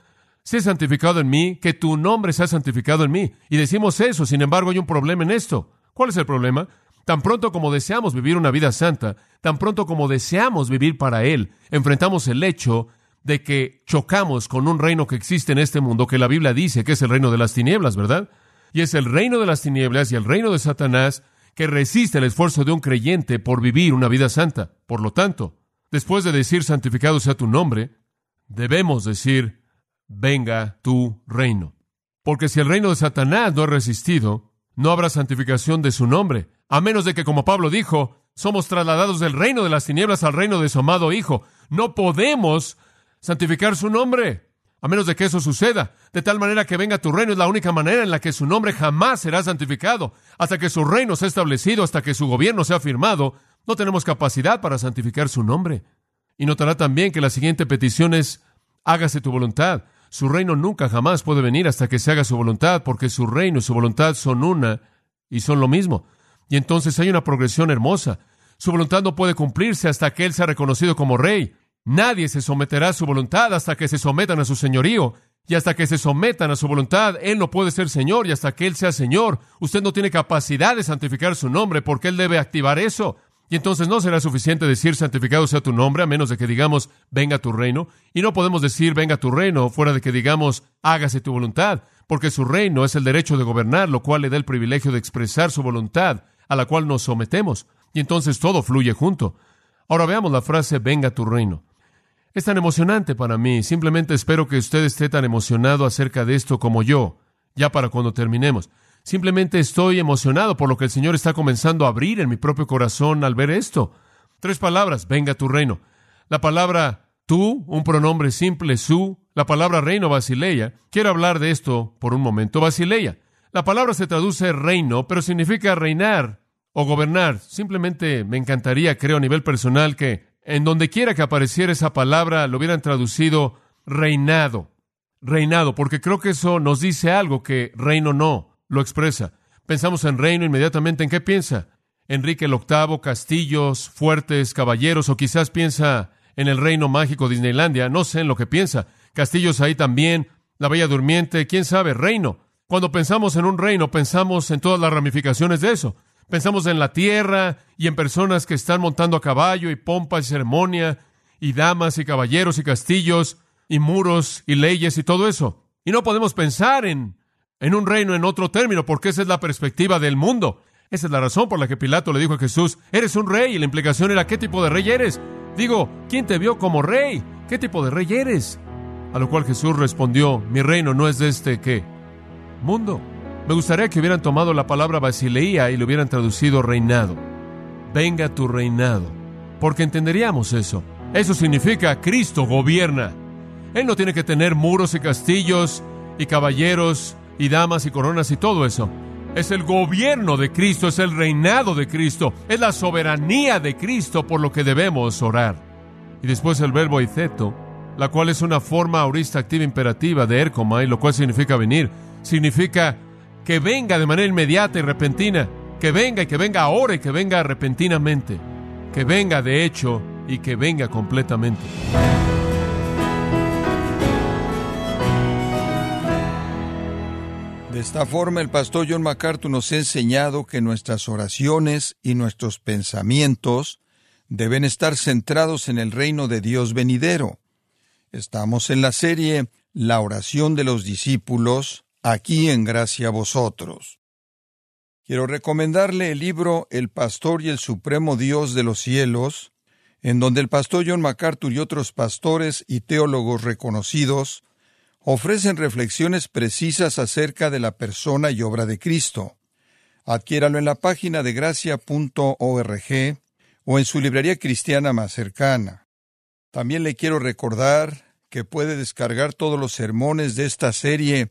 Sé 0.44 0.60
santificado 0.60 1.20
en 1.20 1.30
mí, 1.30 1.56
que 1.56 1.72
tu 1.72 1.96
nombre 1.96 2.32
sea 2.32 2.46
santificado 2.46 3.04
en 3.04 3.12
mí. 3.12 3.32
Y 3.48 3.56
decimos 3.56 4.00
eso, 4.00 4.26
sin 4.26 4.42
embargo 4.42 4.70
hay 4.70 4.78
un 4.78 4.86
problema 4.86 5.22
en 5.22 5.30
esto. 5.30 5.70
¿Cuál 5.94 6.10
es 6.10 6.16
el 6.16 6.26
problema? 6.26 6.68
Tan 7.04 7.20
pronto 7.22 7.52
como 7.52 7.72
deseamos 7.72 8.14
vivir 8.14 8.36
una 8.36 8.50
vida 8.50 8.72
santa, 8.72 9.16
tan 9.40 9.58
pronto 9.58 9.86
como 9.86 10.08
deseamos 10.08 10.70
vivir 10.70 10.98
para 10.98 11.24
Él, 11.24 11.52
enfrentamos 11.70 12.28
el 12.28 12.42
hecho 12.44 12.88
de 13.24 13.42
que 13.42 13.82
chocamos 13.86 14.48
con 14.48 14.68
un 14.68 14.78
reino 14.78 15.06
que 15.06 15.14
existe 15.14 15.52
en 15.52 15.58
este 15.58 15.80
mundo 15.80 16.06
que 16.06 16.18
la 16.18 16.28
Biblia 16.28 16.52
dice 16.54 16.84
que 16.84 16.92
es 16.92 17.02
el 17.02 17.10
reino 17.10 17.30
de 17.30 17.38
las 17.38 17.54
tinieblas, 17.54 17.96
¿verdad? 17.96 18.30
Y 18.72 18.80
es 18.80 18.94
el 18.94 19.04
reino 19.04 19.38
de 19.38 19.46
las 19.46 19.62
tinieblas 19.62 20.10
y 20.10 20.16
el 20.16 20.24
reino 20.24 20.50
de 20.50 20.58
Satanás 20.58 21.22
que 21.54 21.66
resiste 21.66 22.18
el 22.18 22.24
esfuerzo 22.24 22.64
de 22.64 22.72
un 22.72 22.80
creyente 22.80 23.38
por 23.38 23.60
vivir 23.60 23.92
una 23.92 24.08
vida 24.08 24.28
santa. 24.28 24.72
Por 24.86 25.00
lo 25.00 25.12
tanto, 25.12 25.58
después 25.90 26.24
de 26.24 26.32
decir 26.32 26.64
santificado 26.64 27.20
sea 27.20 27.34
tu 27.34 27.46
nombre, 27.46 27.98
debemos 28.48 29.04
decir 29.04 29.62
venga 30.08 30.80
tu 30.82 31.22
reino. 31.26 31.74
Porque 32.22 32.48
si 32.48 32.60
el 32.60 32.68
reino 32.68 32.90
de 32.90 32.96
Satanás 32.96 33.54
no 33.54 33.62
ha 33.62 33.66
resistido, 33.66 34.52
no 34.74 34.90
habrá 34.90 35.10
santificación 35.10 35.82
de 35.82 35.92
su 35.92 36.06
nombre 36.06 36.48
a 36.72 36.80
menos 36.80 37.04
de 37.04 37.12
que, 37.12 37.24
como 37.24 37.44
Pablo 37.44 37.68
dijo, 37.68 38.16
somos 38.34 38.66
trasladados 38.66 39.20
del 39.20 39.34
reino 39.34 39.62
de 39.62 39.68
las 39.68 39.84
tinieblas 39.84 40.24
al 40.24 40.32
reino 40.32 40.58
de 40.58 40.70
su 40.70 40.78
amado 40.78 41.12
Hijo. 41.12 41.42
No 41.68 41.94
podemos 41.94 42.78
santificar 43.22 43.76
su 43.76 43.88
nombre, 43.88 44.50
a 44.82 44.88
menos 44.88 45.06
de 45.06 45.16
que 45.16 45.24
eso 45.24 45.40
suceda. 45.40 45.94
De 46.12 46.22
tal 46.22 46.38
manera 46.38 46.66
que 46.66 46.76
venga 46.76 46.98
tu 46.98 47.12
reino 47.12 47.32
es 47.32 47.38
la 47.38 47.46
única 47.46 47.72
manera 47.72 48.02
en 48.02 48.10
la 48.10 48.20
que 48.20 48.32
su 48.32 48.44
nombre 48.44 48.72
jamás 48.72 49.20
será 49.20 49.42
santificado. 49.42 50.12
Hasta 50.38 50.58
que 50.58 50.68
su 50.68 50.84
reino 50.84 51.16
sea 51.16 51.28
establecido, 51.28 51.84
hasta 51.84 52.02
que 52.02 52.14
su 52.14 52.26
gobierno 52.26 52.64
sea 52.64 52.80
firmado, 52.80 53.34
no 53.64 53.76
tenemos 53.76 54.04
capacidad 54.04 54.60
para 54.60 54.76
santificar 54.76 55.28
su 55.28 55.44
nombre. 55.44 55.84
Y 56.36 56.46
notará 56.46 56.76
también 56.76 57.12
que 57.12 57.20
la 57.20 57.30
siguiente 57.30 57.64
petición 57.64 58.12
es, 58.12 58.42
hágase 58.84 59.20
tu 59.20 59.30
voluntad. 59.30 59.84
Su 60.10 60.28
reino 60.28 60.56
nunca 60.56 60.88
jamás 60.88 61.22
puede 61.22 61.42
venir 61.42 61.68
hasta 61.68 61.88
que 61.88 62.00
se 62.00 62.10
haga 62.10 62.24
su 62.24 62.36
voluntad, 62.36 62.82
porque 62.82 63.08
su 63.08 63.26
reino 63.28 63.60
y 63.60 63.62
su 63.62 63.72
voluntad 63.72 64.14
son 64.14 64.42
una 64.42 64.80
y 65.30 65.40
son 65.40 65.60
lo 65.60 65.68
mismo. 65.68 66.06
Y 66.48 66.56
entonces 66.56 66.98
hay 66.98 67.08
una 67.08 67.22
progresión 67.22 67.70
hermosa. 67.70 68.18
Su 68.58 68.72
voluntad 68.72 69.02
no 69.02 69.14
puede 69.14 69.34
cumplirse 69.34 69.88
hasta 69.88 70.12
que 70.12 70.26
Él 70.26 70.32
sea 70.32 70.46
reconocido 70.46 70.96
como 70.96 71.16
rey. 71.16 71.54
Nadie 71.84 72.28
se 72.28 72.40
someterá 72.40 72.90
a 72.90 72.92
su 72.92 73.06
voluntad 73.06 73.52
hasta 73.54 73.76
que 73.76 73.88
se 73.88 73.98
sometan 73.98 74.38
a 74.40 74.44
su 74.44 74.54
señorío. 74.54 75.14
Y 75.48 75.56
hasta 75.56 75.74
que 75.74 75.88
se 75.88 75.98
sometan 75.98 76.52
a 76.52 76.56
su 76.56 76.68
voluntad, 76.68 77.16
Él 77.20 77.38
no 77.38 77.50
puede 77.50 77.72
ser 77.72 77.88
Señor. 77.88 78.26
Y 78.26 78.32
hasta 78.32 78.52
que 78.52 78.66
Él 78.66 78.76
sea 78.76 78.92
Señor, 78.92 79.40
usted 79.58 79.82
no 79.82 79.92
tiene 79.92 80.10
capacidad 80.10 80.76
de 80.76 80.84
santificar 80.84 81.34
su 81.34 81.50
nombre 81.50 81.82
porque 81.82 82.08
Él 82.08 82.16
debe 82.16 82.38
activar 82.38 82.78
eso. 82.78 83.16
Y 83.52 83.56
entonces 83.56 83.86
no 83.86 84.00
será 84.00 84.18
suficiente 84.20 84.66
decir 84.66 84.96
santificado 84.96 85.46
sea 85.46 85.60
tu 85.60 85.74
nombre, 85.74 86.02
a 86.02 86.06
menos 86.06 86.30
de 86.30 86.38
que 86.38 86.46
digamos 86.46 86.88
venga 87.10 87.38
tu 87.38 87.52
reino. 87.52 87.88
Y 88.14 88.22
no 88.22 88.32
podemos 88.32 88.62
decir 88.62 88.94
venga 88.94 89.18
tu 89.18 89.30
reino 89.30 89.68
fuera 89.68 89.92
de 89.92 90.00
que 90.00 90.12
digamos 90.12 90.62
hágase 90.82 91.20
tu 91.20 91.32
voluntad, 91.32 91.82
porque 92.06 92.30
su 92.30 92.46
reino 92.46 92.84
es 92.84 92.94
el 92.94 93.04
derecho 93.04 93.36
de 93.36 93.44
gobernar, 93.44 93.90
lo 93.90 94.02
cual 94.02 94.22
le 94.22 94.30
da 94.30 94.38
el 94.38 94.46
privilegio 94.46 94.90
de 94.90 94.98
expresar 94.98 95.50
su 95.50 95.62
voluntad 95.62 96.24
a 96.48 96.56
la 96.56 96.64
cual 96.64 96.86
nos 96.86 97.02
sometemos. 97.02 97.66
Y 97.92 98.00
entonces 98.00 98.38
todo 98.38 98.62
fluye 98.62 98.92
junto. 98.92 99.34
Ahora 99.86 100.06
veamos 100.06 100.32
la 100.32 100.40
frase 100.40 100.78
venga 100.78 101.10
tu 101.10 101.26
reino. 101.26 101.62
Es 102.34 102.44
tan 102.44 102.56
emocionante 102.56 103.14
para 103.14 103.36
mí. 103.36 103.62
Simplemente 103.62 104.14
espero 104.14 104.48
que 104.48 104.56
usted 104.56 104.84
esté 104.84 105.10
tan 105.10 105.24
emocionado 105.24 105.84
acerca 105.84 106.24
de 106.24 106.34
esto 106.34 106.58
como 106.58 106.82
yo, 106.82 107.18
ya 107.54 107.70
para 107.70 107.90
cuando 107.90 108.14
terminemos. 108.14 108.70
Simplemente 109.02 109.58
estoy 109.58 109.98
emocionado 109.98 110.56
por 110.56 110.68
lo 110.68 110.76
que 110.76 110.84
el 110.84 110.90
Señor 110.90 111.14
está 111.14 111.34
comenzando 111.34 111.84
a 111.84 111.88
abrir 111.88 112.20
en 112.20 112.30
mi 112.30 112.36
propio 112.36 112.66
corazón 112.66 113.22
al 113.24 113.34
ver 113.34 113.50
esto. 113.50 113.92
Tres 114.40 114.58
palabras, 114.58 115.08
venga 115.08 115.34
tu 115.34 115.46
reino. 115.46 115.80
La 116.28 116.40
palabra 116.40 117.10
tú, 117.26 117.64
un 117.66 117.84
pronombre 117.84 118.30
simple, 118.30 118.78
su, 118.78 119.18
la 119.34 119.44
palabra 119.44 119.82
reino, 119.82 120.08
basileia. 120.08 120.74
Quiero 120.90 121.10
hablar 121.10 121.38
de 121.38 121.50
esto 121.50 121.96
por 121.98 122.14
un 122.14 122.22
momento, 122.22 122.60
basileia. 122.60 123.18
La 123.52 123.64
palabra 123.64 123.92
se 123.92 124.06
traduce 124.06 124.52
reino, 124.52 125.06
pero 125.06 125.20
significa 125.20 125.74
reinar 125.74 126.40
o 126.72 126.86
gobernar. 126.86 127.40
Simplemente 127.40 128.24
me 128.24 128.38
encantaría, 128.38 128.96
creo, 128.96 129.18
a 129.18 129.20
nivel 129.20 129.42
personal, 129.42 129.96
que 129.96 130.31
en 130.44 130.64
donde 130.64 130.90
quiera 130.90 131.14
que 131.14 131.22
apareciera 131.22 131.72
esa 131.72 131.92
palabra 131.92 132.46
lo 132.46 132.58
hubieran 132.58 132.82
traducido 132.82 133.54
reinado. 133.86 134.70
Reinado, 135.20 135.74
porque 135.74 136.00
creo 136.00 136.18
que 136.18 136.30
eso 136.30 136.58
nos 136.58 136.80
dice 136.80 137.12
algo 137.12 137.42
que 137.42 137.72
reino 137.76 138.12
no 138.12 138.58
lo 138.68 138.80
expresa. 138.80 139.34
Pensamos 139.66 140.04
en 140.04 140.18
reino 140.18 140.44
inmediatamente, 140.44 141.04
¿en 141.04 141.10
qué 141.10 141.20
piensa? 141.20 141.68
Enrique 142.08 142.46
el 142.46 142.52
VIII, 142.52 143.00
castillos, 143.00 143.88
fuertes, 143.88 144.54
caballeros, 144.54 145.08
o 145.08 145.16
quizás 145.16 145.50
piensa 145.50 146.10
en 146.34 146.48
el 146.48 146.58
reino 146.58 146.88
mágico 146.88 147.28
Disneylandia, 147.28 147.88
no 147.88 148.04
sé 148.04 148.20
en 148.20 148.28
lo 148.28 148.36
que 148.36 148.46
piensa. 148.46 148.88
Castillos 149.12 149.60
ahí 149.60 149.74
también, 149.74 150.28
la 150.58 150.68
Bella 150.68 150.88
Durmiente, 150.88 151.46
quién 151.46 151.64
sabe, 151.64 151.94
reino. 151.94 152.38
Cuando 152.66 152.90
pensamos 152.90 153.36
en 153.36 153.44
un 153.44 153.58
reino, 153.58 153.90
pensamos 153.90 154.50
en 154.50 154.60
todas 154.60 154.80
las 154.80 154.92
ramificaciones 154.92 155.60
de 155.60 155.72
eso. 155.72 155.94
Pensamos 156.32 156.64
en 156.64 156.78
la 156.78 156.94
tierra 156.94 157.58
y 157.76 157.88
en 157.88 157.94
personas 157.94 158.46
que 158.46 158.54
están 158.54 158.80
montando 158.80 159.18
a 159.18 159.20
caballo 159.20 159.70
y 159.70 159.76
pompa 159.76 160.18
y 160.18 160.22
ceremonia 160.22 160.98
y 161.40 161.52
damas 161.52 161.98
y 161.98 162.06
caballeros 162.06 162.56
y 162.56 162.62
castillos 162.62 163.36
y 163.68 163.80
muros 163.80 164.42
y 164.46 164.54
leyes 164.54 164.96
y 164.96 165.02
todo 165.02 165.28
eso. 165.28 165.62
Y 165.84 165.90
no 165.90 166.02
podemos 166.02 166.32
pensar 166.32 166.86
en, 166.86 167.18
en 167.60 167.74
un 167.74 167.84
reino 167.84 168.14
en 168.14 168.24
otro 168.24 168.50
término 168.50 168.86
porque 168.86 169.10
esa 169.10 169.20
es 169.20 169.28
la 169.28 169.40
perspectiva 169.40 169.98
del 169.98 170.16
mundo. 170.16 170.62
Esa 170.90 171.06
es 171.06 171.10
la 171.10 171.20
razón 171.20 171.50
por 171.50 171.58
la 171.58 171.68
que 171.68 171.76
Pilato 171.76 172.14
le 172.14 172.20
dijo 172.20 172.32
a 172.32 172.38
Jesús, 172.38 172.78
eres 172.92 173.14
un 173.14 173.28
rey 173.28 173.54
y 173.54 173.58
la 173.58 173.66
implicación 173.66 174.10
era 174.10 174.26
qué 174.26 174.38
tipo 174.38 174.64
de 174.64 174.70
rey 174.70 174.88
eres. 174.88 175.20
Digo, 175.58 175.90
¿quién 176.08 176.24
te 176.24 176.38
vio 176.38 176.56
como 176.56 176.80
rey? 176.80 177.22
¿Qué 177.46 177.58
tipo 177.58 177.84
de 177.84 177.90
rey 177.90 178.10
eres? 178.10 178.58
A 179.12 179.18
lo 179.18 179.28
cual 179.28 179.44
Jesús 179.44 179.76
respondió, 179.76 180.38
mi 180.38 180.62
reino 180.62 180.94
no 180.94 181.08
es 181.08 181.18
de 181.18 181.28
este 181.28 181.60
qué? 181.60 181.84
Mundo. 182.62 183.02
Me 183.48 183.54
gustaría 183.54 183.88
que 183.88 183.98
hubieran 183.98 184.22
tomado 184.22 184.54
la 184.54 184.66
palabra 184.66 185.00
basileía 185.00 185.70
y 185.70 185.76
lo 185.76 185.84
hubieran 185.84 186.08
traducido 186.08 186.62
reinado. 186.62 187.16
Venga 187.92 188.28
tu 188.28 188.46
reinado. 188.46 189.10
Porque 189.58 189.82
entenderíamos 189.82 190.52
eso. 190.52 190.82
Eso 191.12 191.34
significa 191.34 192.00
Cristo 192.00 192.44
gobierna. 192.44 193.12
Él 193.74 193.86
no 193.86 193.96
tiene 193.96 194.14
que 194.14 194.24
tener 194.24 194.54
muros 194.54 194.94
y 194.94 195.00
castillos 195.00 195.82
y 196.18 196.26
caballeros 196.26 197.16
y 197.38 197.48
damas 197.48 197.84
y 197.84 197.90
coronas 197.90 198.30
y 198.30 198.36
todo 198.36 198.64
eso. 198.64 198.88
Es 199.34 199.50
el 199.50 199.62
gobierno 199.62 200.36
de 200.36 200.52
Cristo, 200.52 200.88
es 200.88 200.98
el 200.98 201.16
reinado 201.16 201.74
de 201.74 201.88
Cristo, 201.88 202.34
es 202.48 202.60
la 202.60 202.70
soberanía 202.70 203.60
de 203.60 203.76
Cristo 203.76 204.26
por 204.26 204.40
lo 204.40 204.52
que 204.52 204.62
debemos 204.62 205.22
orar. 205.22 205.56
Y 206.22 206.26
después 206.26 206.60
el 206.60 206.70
verbo 206.70 207.00
iceto, 207.00 207.54
la 207.96 208.08
cual 208.08 208.28
es 208.28 208.42
una 208.42 208.60
forma 208.60 209.00
aurista 209.00 209.38
activa 209.38 209.64
imperativa 209.64 210.26
de 210.26 210.40
ercomai, 210.40 210.86
lo 210.86 211.00
cual 211.00 211.14
significa 211.14 211.56
venir. 211.56 211.90
Significa 212.22 212.96
que 213.44 213.58
venga 213.58 213.98
de 213.98 214.06
manera 214.06 214.28
inmediata 214.28 214.78
y 214.78 214.82
repentina, 214.82 215.48
que 215.80 215.90
venga 215.90 216.22
y 216.22 216.26
que 216.26 216.36
venga 216.36 216.62
ahora 216.62 216.94
y 216.94 216.98
que 216.98 217.10
venga 217.10 217.42
repentinamente, 217.42 218.38
que 218.92 219.04
venga 219.04 219.42
de 219.42 219.64
hecho 219.64 220.00
y 220.28 220.38
que 220.38 220.56
venga 220.56 220.88
completamente. 220.88 221.62
De 227.72 227.80
esta 227.80 228.04
forma, 228.04 228.42
el 228.42 228.50
pastor 228.50 228.86
John 228.88 229.02
MacArthur 229.02 229.50
nos 229.50 229.72
ha 229.72 229.76
enseñado 229.76 230.44
que 230.44 230.60
nuestras 230.60 231.08
oraciones 231.08 231.96
y 232.02 232.14
nuestros 232.14 232.58
pensamientos 232.58 233.80
deben 234.28 234.64
estar 234.64 234.96
centrados 234.96 235.68
en 235.68 235.78
el 235.78 235.90
reino 235.90 236.28
de 236.28 236.42
Dios 236.42 236.74
venidero. 236.74 237.40
Estamos 238.12 238.68
en 238.68 238.82
la 238.82 238.92
serie 238.92 239.48
La 239.72 240.00
oración 240.00 240.54
de 240.54 240.64
los 240.64 240.84
discípulos, 240.84 241.84
aquí 242.02 242.50
en 242.50 242.64
gracia 242.64 243.10
vosotros. 243.10 244.00
Quiero 245.04 245.26
recomendarle 245.26 246.12
el 246.12 246.18
libro 246.18 246.66
El 246.70 246.88
Pastor 246.88 247.42
y 247.42 247.48
el 247.48 247.58
Supremo 247.58 248.16
Dios 248.16 248.54
de 248.54 248.62
los 248.62 248.80
Cielos, 248.80 249.52
en 250.00 250.18
donde 250.20 250.40
el 250.40 250.48
pastor 250.48 250.84
John 250.86 251.00
MacArthur 251.00 251.52
y 251.52 251.58
otros 251.58 251.92
pastores 251.92 252.64
y 252.66 252.80
teólogos 252.80 253.42
reconocidos 253.42 254.42
ofrecen 254.98 255.56
reflexiones 255.56 256.28
precisas 256.28 256.98
acerca 256.98 257.50
de 257.50 257.60
la 257.60 257.76
persona 257.76 258.30
y 258.30 258.42
obra 258.42 258.66
de 258.66 258.78
Cristo. 258.78 259.36
Adquiéralo 260.04 260.58
en 260.58 260.64
la 260.64 260.74
página 260.74 261.22
de 261.22 261.32
gracia.org 261.32 263.18
o 263.64 263.78
en 263.78 263.84
su 263.84 264.00
librería 264.00 264.36
cristiana 264.36 264.92
más 264.92 265.12
cercana. 265.12 265.86
También 266.50 266.82
le 266.82 266.96
quiero 266.96 267.20
recordar 267.20 268.16
que 268.28 268.44
puede 268.44 268.76
descargar 268.76 269.34
todos 269.34 269.58
los 269.58 269.72
sermones 269.72 270.34
de 270.34 270.46
esta 270.46 270.72
serie 270.72 271.30